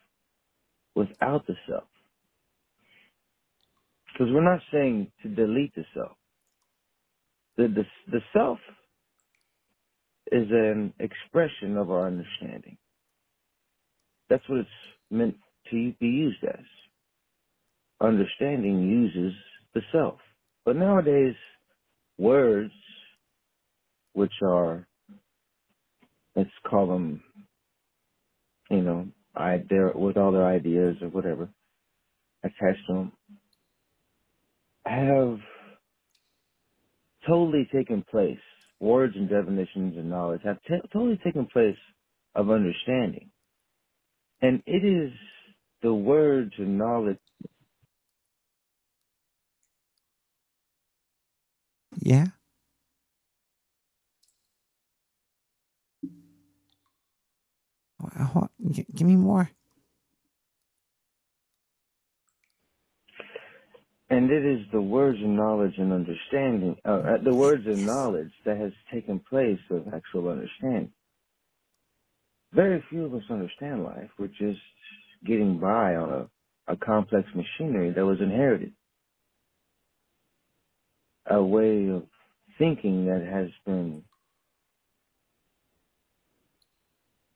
[0.94, 1.84] without the self.
[4.12, 6.16] Because we're not saying to delete the self.
[7.56, 8.58] The, the, the self
[10.32, 12.78] is an expression of our understanding.
[14.30, 14.70] That's what it's
[15.10, 15.36] meant
[15.70, 16.64] to be used as.
[18.00, 19.34] Understanding uses
[19.74, 20.20] the self.
[20.64, 21.34] But nowadays,
[22.18, 22.72] words,
[24.14, 24.86] which are,
[26.36, 27.22] let's call them,
[28.70, 31.50] you know, I, they're, with all their ideas or whatever
[32.44, 33.12] attached to them,
[34.86, 35.38] have
[37.28, 38.38] totally taken place.
[38.80, 41.76] Words and definitions and knowledge have t- totally taken place
[42.34, 43.30] of understanding.
[44.42, 45.12] And it is
[45.82, 47.18] the words and knowledge
[52.02, 52.26] Yeah.
[58.00, 59.50] Wha- wha- g- Give me more.
[64.10, 68.32] And it is the words of knowledge and understanding, uh, uh, the words of knowledge
[68.44, 70.92] that has taken place of actual understanding.
[72.52, 74.10] Very few of us understand life.
[74.18, 74.60] We're just
[75.26, 76.28] getting by on
[76.68, 78.72] a, a complex machinery that was inherited.
[81.30, 82.04] A way of
[82.58, 84.04] thinking that has been,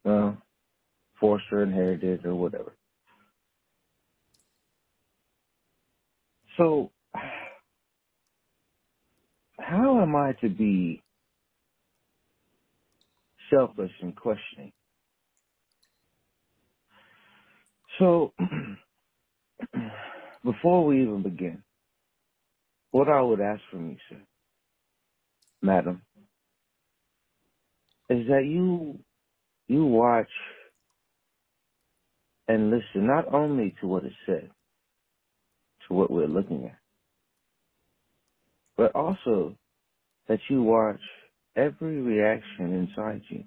[0.05, 0.39] well,
[1.21, 2.75] forced or inherited or whatever.
[6.59, 6.91] So,
[9.59, 11.03] how am I to be
[13.51, 14.73] selfless in questioning?
[17.99, 18.33] So,
[20.45, 21.63] before we even begin,
[22.91, 24.21] what I would ask from you, sir,
[25.63, 26.03] madam,
[28.11, 29.01] is that you
[29.69, 30.31] you watch
[32.49, 34.51] and listen not only to what is said,
[35.89, 36.79] to what we're looking at,
[38.77, 39.57] but also
[40.29, 41.01] that you watch
[41.57, 43.45] every reaction inside you.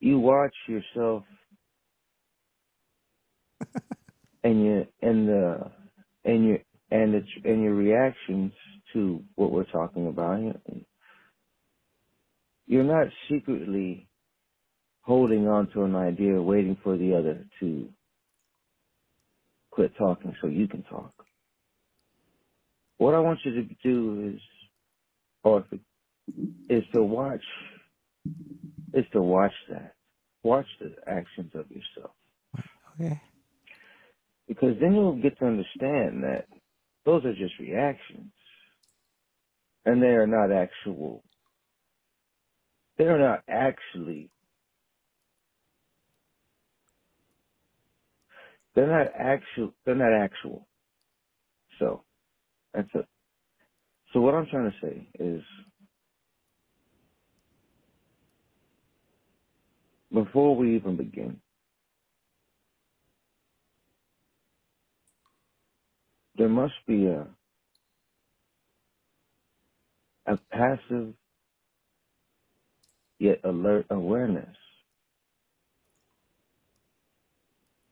[0.00, 1.24] You watch yourself
[4.44, 5.70] and your and the
[6.24, 6.58] and your
[6.90, 8.52] and the, and your reactions
[8.94, 10.60] to what we're talking about.
[12.66, 14.08] You're not secretly
[15.02, 17.88] holding on to an idea, waiting for the other to
[19.70, 21.12] quit talking so you can talk.
[22.98, 24.40] What I want you to do is,
[25.42, 25.64] or
[26.68, 27.42] is to watch,
[28.94, 29.94] is to watch that.
[30.42, 32.14] Watch the actions of yourself.
[33.00, 33.20] Okay.
[34.48, 36.46] Because then you'll get to understand that
[37.06, 38.32] those are just reactions.
[39.86, 41.24] And they are not actual,
[42.98, 44.28] they are not actually
[48.76, 49.74] They're not actual.
[49.84, 50.68] They're not actual.
[51.78, 52.04] So
[52.74, 53.06] that's it.
[54.12, 55.42] So what I'm trying to say is,
[60.12, 61.40] before we even begin,
[66.36, 67.28] there must be a
[70.26, 71.14] a passive
[73.18, 74.56] yet alert awareness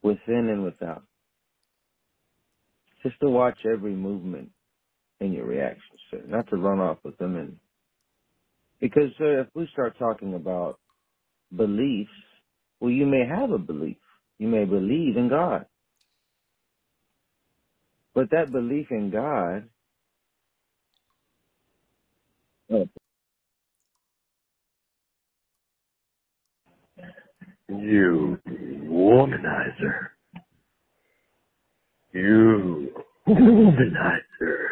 [0.03, 1.05] within and without.
[3.03, 4.51] Just to watch every movement
[5.21, 6.23] in your reactions, sir.
[6.27, 7.59] Not to run off with them and
[8.81, 10.81] because sir, if we start talking about
[11.57, 12.11] beliefs,
[12.81, 13.99] well you may have a belief.
[14.39, 15.67] You may believe in God.
[18.15, 19.69] But that belief in God
[27.69, 30.09] You womanizer.
[32.13, 32.91] You
[33.29, 34.69] womanizer.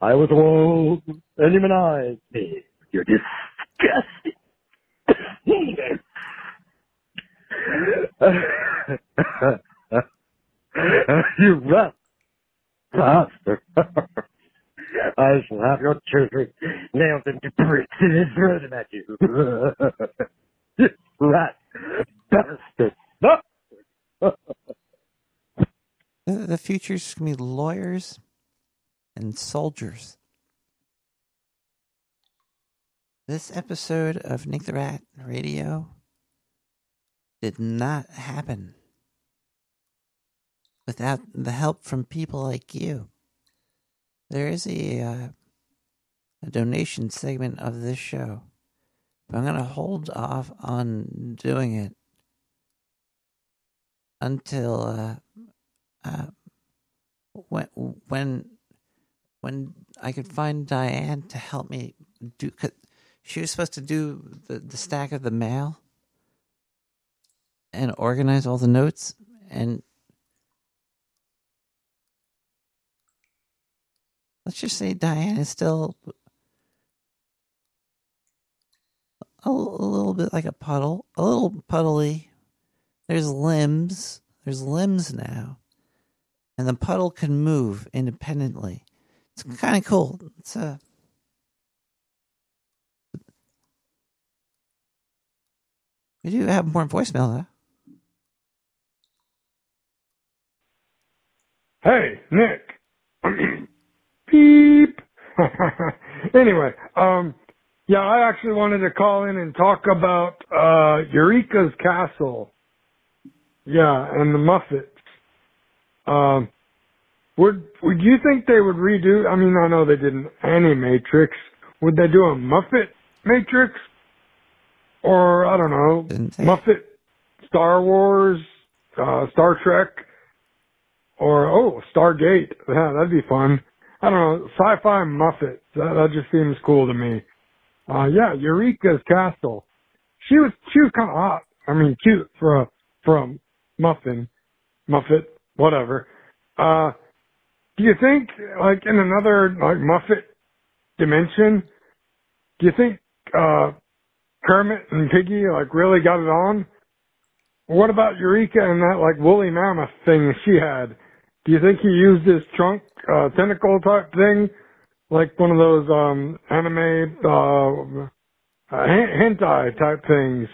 [0.00, 2.62] I was wrong, and you humanized me.
[2.92, 4.39] You're disgusting.
[11.38, 11.94] you rat
[12.92, 13.60] bastard.
[15.16, 16.52] I shall have your children
[16.92, 19.16] nailed into bricks and throw them at you.
[21.20, 21.56] rat
[22.30, 22.94] bastard.
[26.26, 28.20] The future's gonna be lawyers
[29.16, 30.16] and soldiers.
[33.30, 35.94] This episode of Nick the Rat Radio
[37.40, 38.74] did not happen
[40.84, 43.08] without the help from people like you.
[44.30, 45.28] There is a, uh,
[46.44, 48.42] a donation segment of this show,
[49.28, 51.94] but I'm going to hold off on doing it
[54.20, 55.14] until uh,
[56.02, 56.26] uh,
[57.48, 57.68] when
[58.08, 58.44] when
[59.40, 61.94] when I could find Diane to help me
[62.36, 62.50] do.
[62.50, 62.72] Cause
[63.22, 65.78] she was supposed to do the, the stack of the mail
[67.72, 69.14] and organize all the notes,
[69.48, 69.82] and
[74.44, 75.96] let's just say Diane is still
[79.44, 82.28] a, a little bit like a puddle, a little puddly.
[83.08, 84.20] There's limbs.
[84.44, 85.58] There's limbs now.
[86.56, 88.84] And the puddle can move independently.
[89.32, 90.20] It's kind of cool.
[90.38, 90.78] It's a.
[96.24, 97.46] We do have more voicemail though.
[101.82, 102.62] Hey, Nick.
[104.32, 105.00] Beep.
[106.34, 107.34] anyway, um,
[107.88, 112.52] yeah, I actually wanted to call in and talk about uh Eureka's Castle.
[113.66, 114.86] Yeah, and the Muffets.
[116.06, 116.48] Um,
[117.38, 119.28] would would you think they would redo?
[119.30, 121.28] I mean, I know they did an Animatrix.
[121.82, 122.90] Would they do a Muffet
[123.24, 123.74] Matrix?
[125.02, 126.82] Or I don't know, Muppet
[127.46, 128.40] Star Wars,
[129.00, 129.88] uh, Star Trek,
[131.18, 132.52] or oh, Stargate.
[132.68, 133.60] Yeah, that'd be fun.
[134.02, 135.58] I don't know, sci-fi Muppet.
[135.74, 137.22] That, that just seems cool to me.
[137.88, 139.66] Uh, yeah, Eureka's Castle.
[140.28, 141.42] She was she was kind of hot.
[141.66, 142.68] I mean, cute for a
[143.06, 143.34] a
[143.78, 144.28] muffin,
[144.88, 146.06] Muffet, whatever.
[146.58, 146.92] Uh,
[147.76, 148.28] do you think
[148.60, 150.24] like in another like Muffet
[150.98, 151.62] dimension?
[152.58, 153.00] Do you think
[153.36, 153.72] uh
[154.44, 156.66] Kermit and Piggy like really got it on?
[157.66, 160.96] What about Eureka and that like woolly mammoth thing she had?
[161.44, 164.50] Do you think he used his trunk uh, tentacle type thing,
[165.08, 170.48] like one of those um anime uh, uh hen- hentai type things?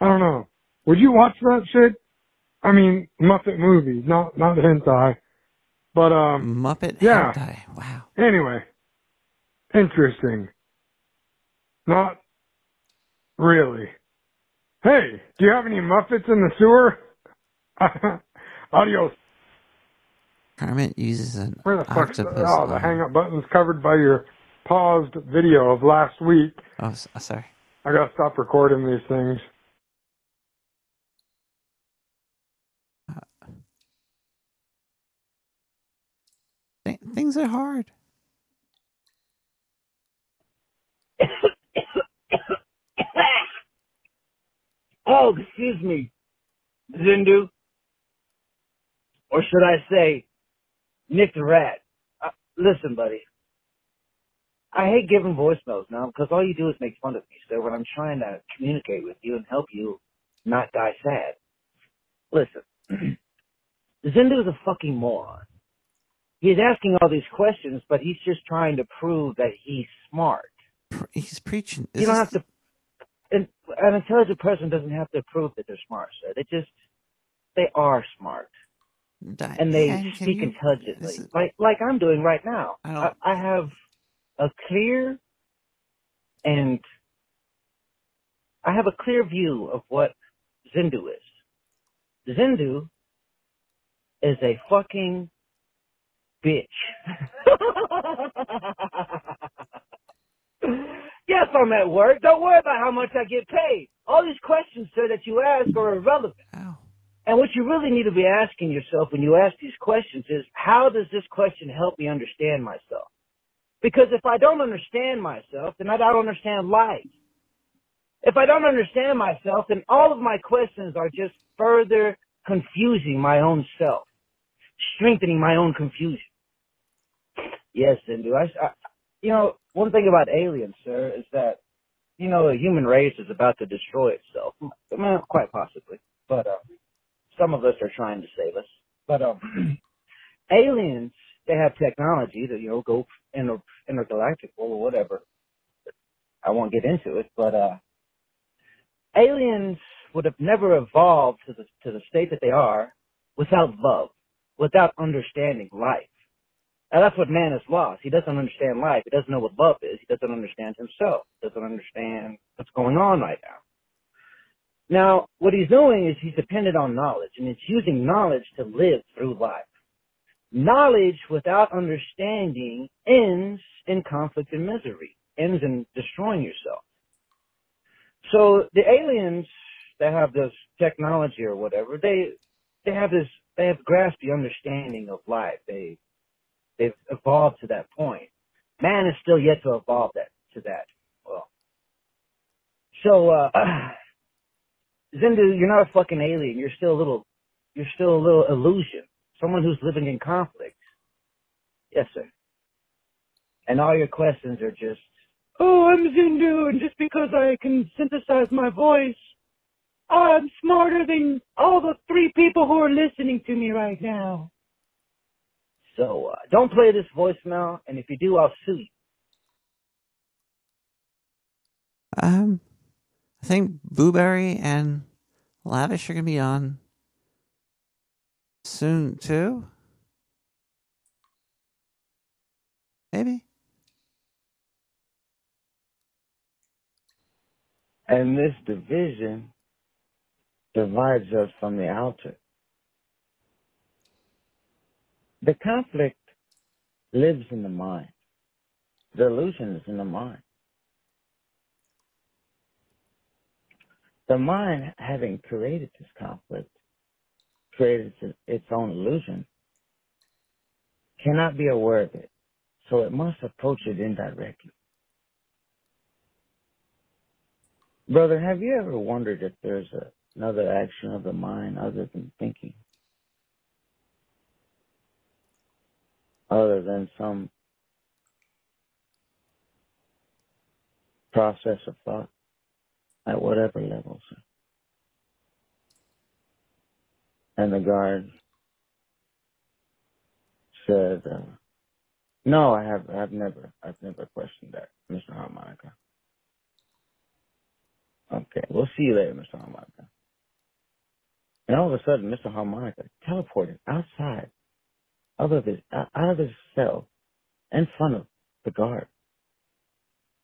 [0.00, 0.48] I don't know.
[0.86, 1.94] Would you watch that shit?
[2.62, 5.16] I mean, Muppet movies, not not hentai,
[5.94, 7.32] but um Muppet yeah.
[7.34, 7.58] hentai.
[7.76, 8.04] Wow.
[8.16, 8.64] Anyway,
[9.74, 10.48] interesting.
[11.86, 12.19] Not
[13.40, 13.88] really.
[14.82, 16.98] Hey, do you have any Muppets in the sewer?
[18.72, 19.12] Adios.
[20.58, 22.44] Kermit uses an Where the fuck's the, octopus.
[22.48, 22.82] oh, the arm.
[22.82, 24.26] hang up button's covered by your
[24.66, 26.52] paused video of last week.
[26.78, 27.46] Oh, s- oh, sorry.
[27.84, 29.38] I gotta stop recording these things.
[36.84, 37.90] Th- things are hard.
[45.06, 46.10] Oh, excuse me,
[46.94, 47.48] Zindu.
[49.30, 50.26] Or should I say,
[51.08, 51.78] Nick the Rat.
[52.24, 53.22] Uh, listen, buddy.
[54.72, 57.60] I hate giving voicemails now because all you do is make fun of me, sir,
[57.60, 60.00] when I'm trying to communicate with you and help you
[60.44, 61.34] not die sad.
[62.32, 62.62] Listen,
[64.06, 65.40] Zindu is a fucking moron.
[66.40, 70.46] He's asking all these questions, but he's just trying to prove that he's smart.
[71.12, 71.88] He's preaching.
[71.94, 72.44] You don't have to.
[73.80, 76.34] An, intelligent person doesn't have to prove that they're smart, sir.
[76.36, 76.72] They just
[77.56, 78.48] they are smart,
[79.58, 82.76] and they speak you- intelligently, like like I'm doing right now.
[82.84, 83.68] I I, I have
[84.38, 85.18] a clear
[86.44, 86.80] and
[88.64, 90.12] I have a clear view of what
[90.76, 91.52] Zindu is.
[92.38, 92.88] Zindu
[94.22, 95.30] is a fucking
[96.44, 96.66] bitch.
[101.30, 102.20] yes, I'm at work.
[102.20, 103.88] Don't worry about how much I get paid.
[104.06, 106.34] All these questions, sir, that you ask are irrelevant.
[107.26, 110.44] And what you really need to be asking yourself when you ask these questions is,
[110.52, 113.08] how does this question help me understand myself?
[113.82, 117.06] Because if I don't understand myself, then I don't understand life.
[118.22, 123.40] If I don't understand myself, then all of my questions are just further confusing my
[123.40, 124.02] own self,
[124.96, 126.18] strengthening my own confusion.
[127.72, 128.34] Yes, Zindu.
[128.34, 128.70] I, I,
[129.22, 131.58] you know, one thing about aliens, sir, is that,
[132.18, 134.54] you know, the human race is about to destroy itself.
[134.90, 136.00] Well, quite possibly.
[136.28, 136.58] But, uh,
[137.38, 138.66] some of us are trying to save us.
[139.08, 139.78] But, um,
[140.52, 141.12] aliens,
[141.46, 145.22] they have technology to, you know, go inter- intergalactic or whatever.
[146.44, 147.76] I won't get into it, but, uh,
[149.16, 149.78] aliens
[150.14, 152.92] would have never evolved to the, to the state that they are
[153.36, 154.10] without love,
[154.58, 156.08] without understanding life.
[156.92, 158.00] Now that's what man has lost.
[158.02, 159.02] He doesn't understand life.
[159.04, 159.98] He doesn't know what love is.
[160.00, 161.22] He doesn't understand himself.
[161.40, 163.58] He doesn't understand what's going on right now.
[164.90, 169.02] Now, what he's doing is he's dependent on knowledge, and he's using knowledge to live
[169.16, 169.62] through life.
[170.50, 176.82] Knowledge without understanding ends in conflict and misery, ends in destroying yourself.
[178.32, 179.46] So the aliens
[180.00, 182.30] that have this technology or whatever, they
[182.84, 185.58] they have this they have grasped the understanding of life.
[185.68, 185.98] They
[186.80, 188.30] they've evolved to that point.
[188.82, 190.86] Man is still yet to evolve that to that.
[191.26, 191.48] Well,
[193.04, 193.50] so uh,
[195.16, 196.58] Zindu, you're not a fucking alien.
[196.58, 197.26] You're still a little,
[197.74, 199.04] you're still a little illusion.
[199.40, 200.76] Someone who's living in conflict.
[201.94, 202.28] Yes, sir.
[203.68, 205.00] And all your questions are just,
[205.60, 209.16] oh, I'm Zindu, and just because I can synthesize my voice,
[210.10, 214.50] I'm smarter than all the three people who are listening to me right now.
[216.00, 218.86] So uh, don't play this voicemail, and if you do, I'll sue you.
[222.22, 222.60] Um,
[223.42, 225.02] I think Blueberry and
[225.64, 226.78] Lavish are gonna be on
[228.64, 229.66] soon too.
[233.12, 233.44] Maybe.
[238.08, 239.52] And this division
[240.74, 242.36] divides us from the outer.
[245.42, 246.18] The conflict
[247.12, 248.08] lives in the mind.
[249.16, 250.42] The illusion is in the mind.
[254.28, 256.70] The mind, having created this conflict,
[257.74, 258.36] created its-
[258.72, 259.46] own illusion,
[261.22, 262.30] cannot be aware of it,
[262.90, 264.72] so it must approach it indirectly.
[268.08, 272.32] Brother, have you ever wondered if there's a, another action of the mind other than
[272.38, 272.74] thinking?
[276.50, 277.50] Other than some
[281.32, 282.28] process of thought
[283.26, 284.22] at whatever levels.
[287.56, 288.30] And the guard
[290.86, 291.40] said, uh,
[292.44, 295.34] no, I have, I've never, I've never questioned that, Mr.
[295.34, 295.92] Harmonica.
[298.32, 299.58] Okay, we'll see you later, Mr.
[299.60, 300.08] Harmonica.
[301.68, 302.52] And all of a sudden, Mr.
[302.52, 304.50] Harmonica teleported outside
[305.40, 307.08] out of his, uh, out of his cell
[307.72, 308.26] in front of
[308.64, 309.08] the guard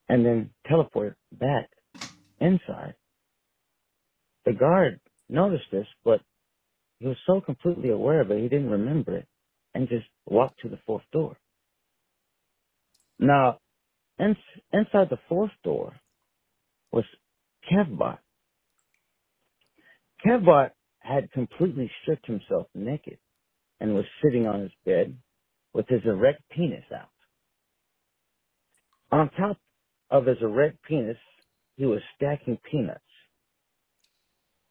[0.09, 1.69] and then teleported back
[2.39, 2.95] inside.
[4.45, 4.99] The guard
[5.29, 6.21] noticed this, but
[6.99, 9.27] he was so completely aware of it, he didn't remember it
[9.75, 11.37] and just walked to the fourth door.
[13.19, 13.59] Now,
[14.19, 14.35] in,
[14.73, 15.93] inside the fourth door
[16.91, 17.05] was
[17.71, 18.19] Kevbot.
[20.25, 23.17] Kevbot had completely stripped himself naked
[23.79, 25.17] and was sitting on his bed
[25.73, 27.09] with his erect penis out.
[29.11, 29.57] On top
[30.11, 31.17] of his erect penis,
[31.77, 33.01] he was stacking peanuts,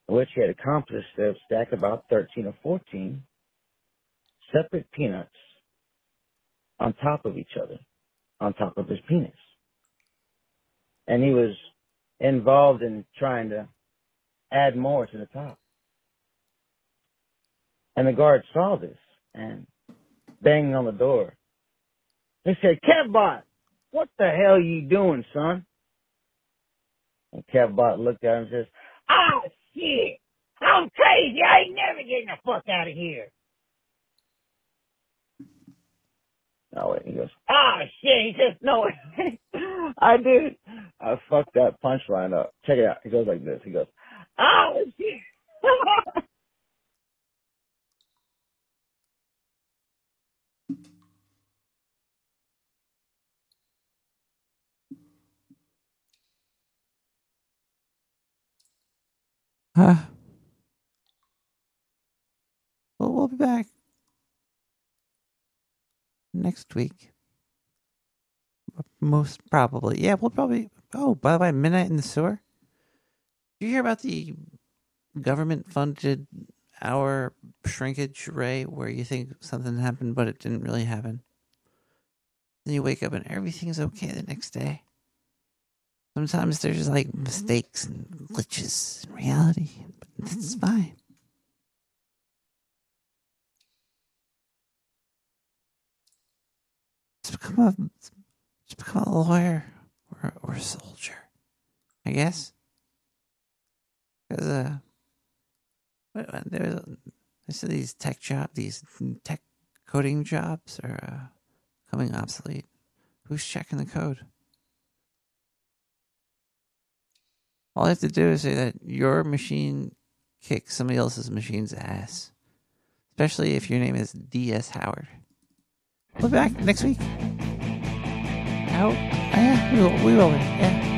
[0.09, 3.23] which he had accomplished to stack about 13 or 14
[4.53, 5.31] separate peanuts
[6.81, 7.78] on top of each other,
[8.41, 9.33] on top of his penis.
[11.07, 11.55] And he was
[12.20, 13.69] involved in trying to
[14.53, 15.59] add more to the top.
[17.97, 18.98] And the guard saw this
[19.35, 19.66] and
[20.43, 21.35] banging on the door.
[22.44, 23.43] They said, Kevbot,
[23.90, 25.64] what the hell you doing, son?
[27.32, 28.66] And Kevbot looked at him and says,
[29.10, 29.40] Oh
[29.74, 30.18] shit!
[30.60, 31.40] I'm crazy!
[31.43, 33.27] I ain't never getting the fuck out of here!
[36.74, 38.27] No, wait, he goes, Ah shit!
[38.27, 38.86] He says, No.
[39.98, 40.56] I did.
[41.01, 42.52] I fucked that punchline up.
[42.66, 42.98] Check it out.
[43.02, 43.60] He goes like this.
[43.64, 43.86] He goes,
[44.39, 46.24] Oh shit!
[59.77, 59.97] Huh?
[62.98, 63.66] Well, we'll be back
[66.32, 67.12] next week.
[69.03, 70.03] Most probably.
[70.03, 70.70] Yeah, we'll probably.
[70.94, 72.40] Oh, by the way, Midnight in the Sewer.
[73.61, 74.35] Did you hear about the
[75.20, 76.27] government funded
[76.81, 77.35] hour
[77.66, 81.20] shrinkage ray where you think something happened, but it didn't really happen?
[82.65, 84.85] Then you wake up and everything's okay the next day.
[86.16, 89.68] Sometimes there's like mistakes and glitches in reality,
[90.18, 90.97] but it's fine.
[97.22, 98.01] Just become a
[98.66, 99.66] just become a lawyer
[100.10, 101.18] or or a soldier,
[102.06, 102.55] I guess.
[104.30, 104.78] Because uh,
[106.14, 106.80] what- what- there's
[107.47, 108.82] I said these tech job, these
[109.22, 109.43] tech
[109.86, 111.26] coding jobs are uh,
[111.84, 112.64] becoming obsolete.
[113.28, 114.24] Who's checking the code?
[117.77, 119.94] All I have to do is say that your machine
[120.43, 122.32] kicks somebody else's machine's ass.
[123.11, 124.70] Especially if your name is D.S.
[124.70, 125.07] Howard.
[126.19, 126.98] We'll be back next week.
[128.70, 128.94] Out.
[128.94, 130.05] Oh yeah, we will.
[130.05, 130.31] We will.
[130.31, 130.95] Yeah.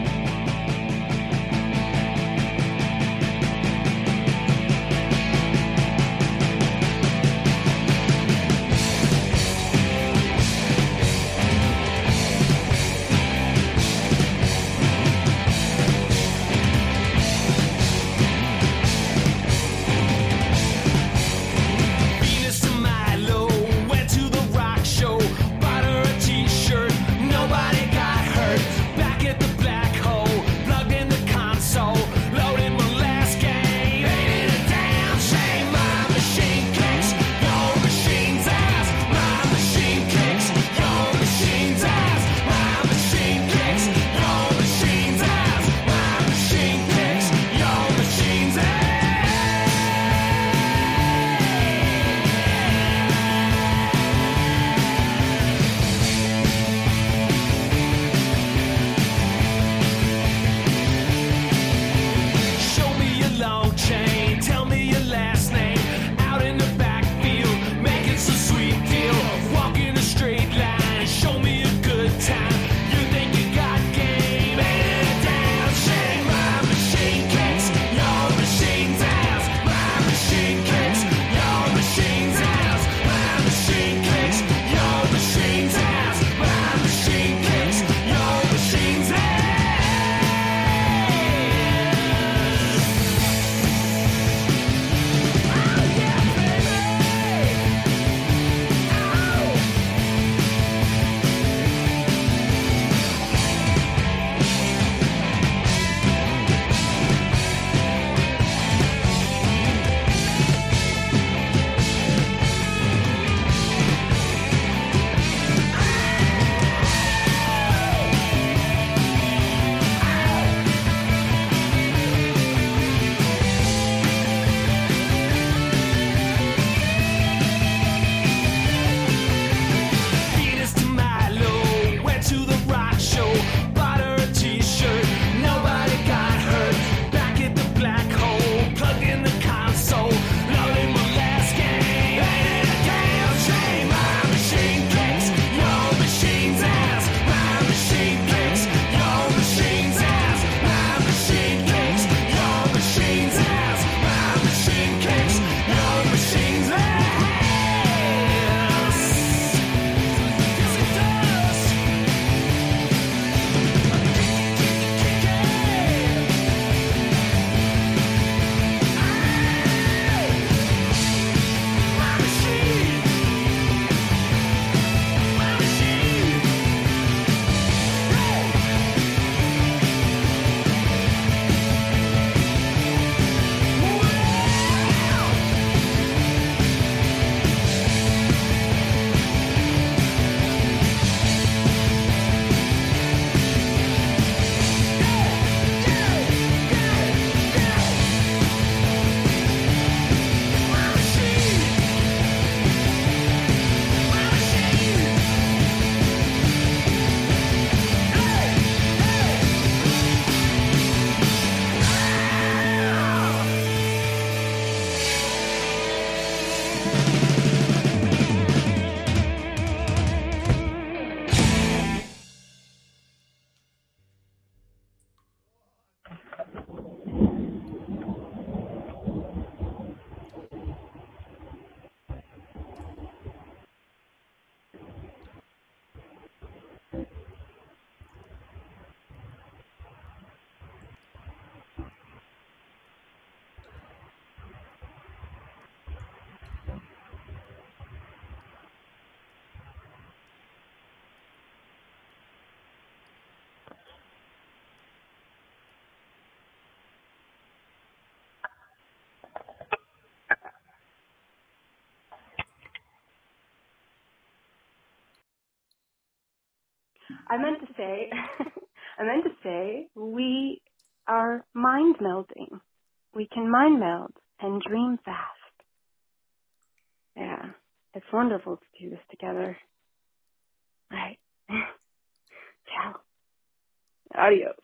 [267.28, 268.10] I meant to say,
[268.98, 270.60] I meant to say, we
[271.08, 272.60] are mind melding.
[273.14, 275.18] We can mind meld and dream fast.
[277.16, 277.46] Yeah,
[277.94, 279.56] it's wonderful to do this together.
[280.92, 281.18] Right.
[282.50, 283.00] Ciao.
[284.16, 284.56] Adios.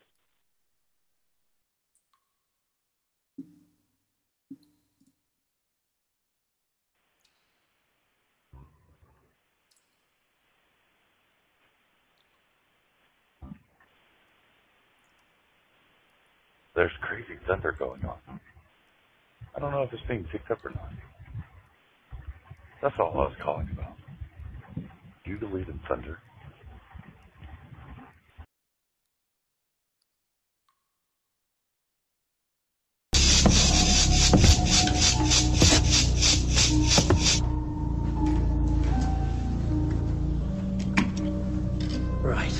[16.75, 18.39] There's crazy thunder going on.
[19.55, 20.91] I don't know if it's being picked up or not.
[22.81, 23.95] That's all I was calling about.
[24.75, 26.19] Do you believe in thunder?
[42.21, 42.51] Right.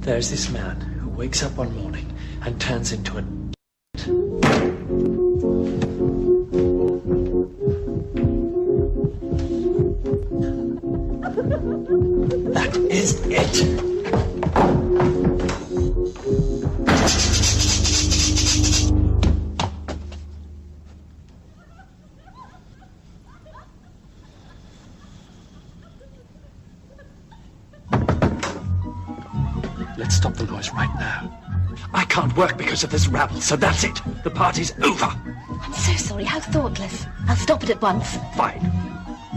[0.00, 2.15] There's this man who wakes up one morning
[2.46, 3.24] and turns into a.
[12.56, 13.86] That is it.
[32.16, 34.00] Can't work because of this rabble, so that's it.
[34.24, 35.04] The party's over.
[35.04, 37.04] I'm so sorry, how thoughtless.
[37.28, 38.16] I'll stop it at once.
[38.34, 38.58] Fine.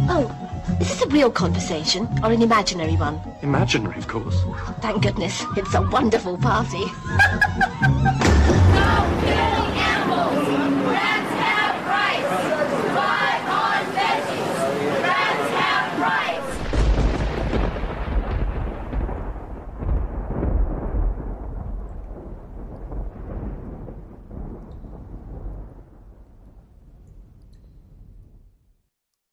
[0.07, 0.34] Oh,
[0.80, 3.19] is this a real conversation or an imaginary one?
[3.41, 4.45] Imaginary, of course.
[4.80, 6.85] Thank goodness, it's a wonderful party.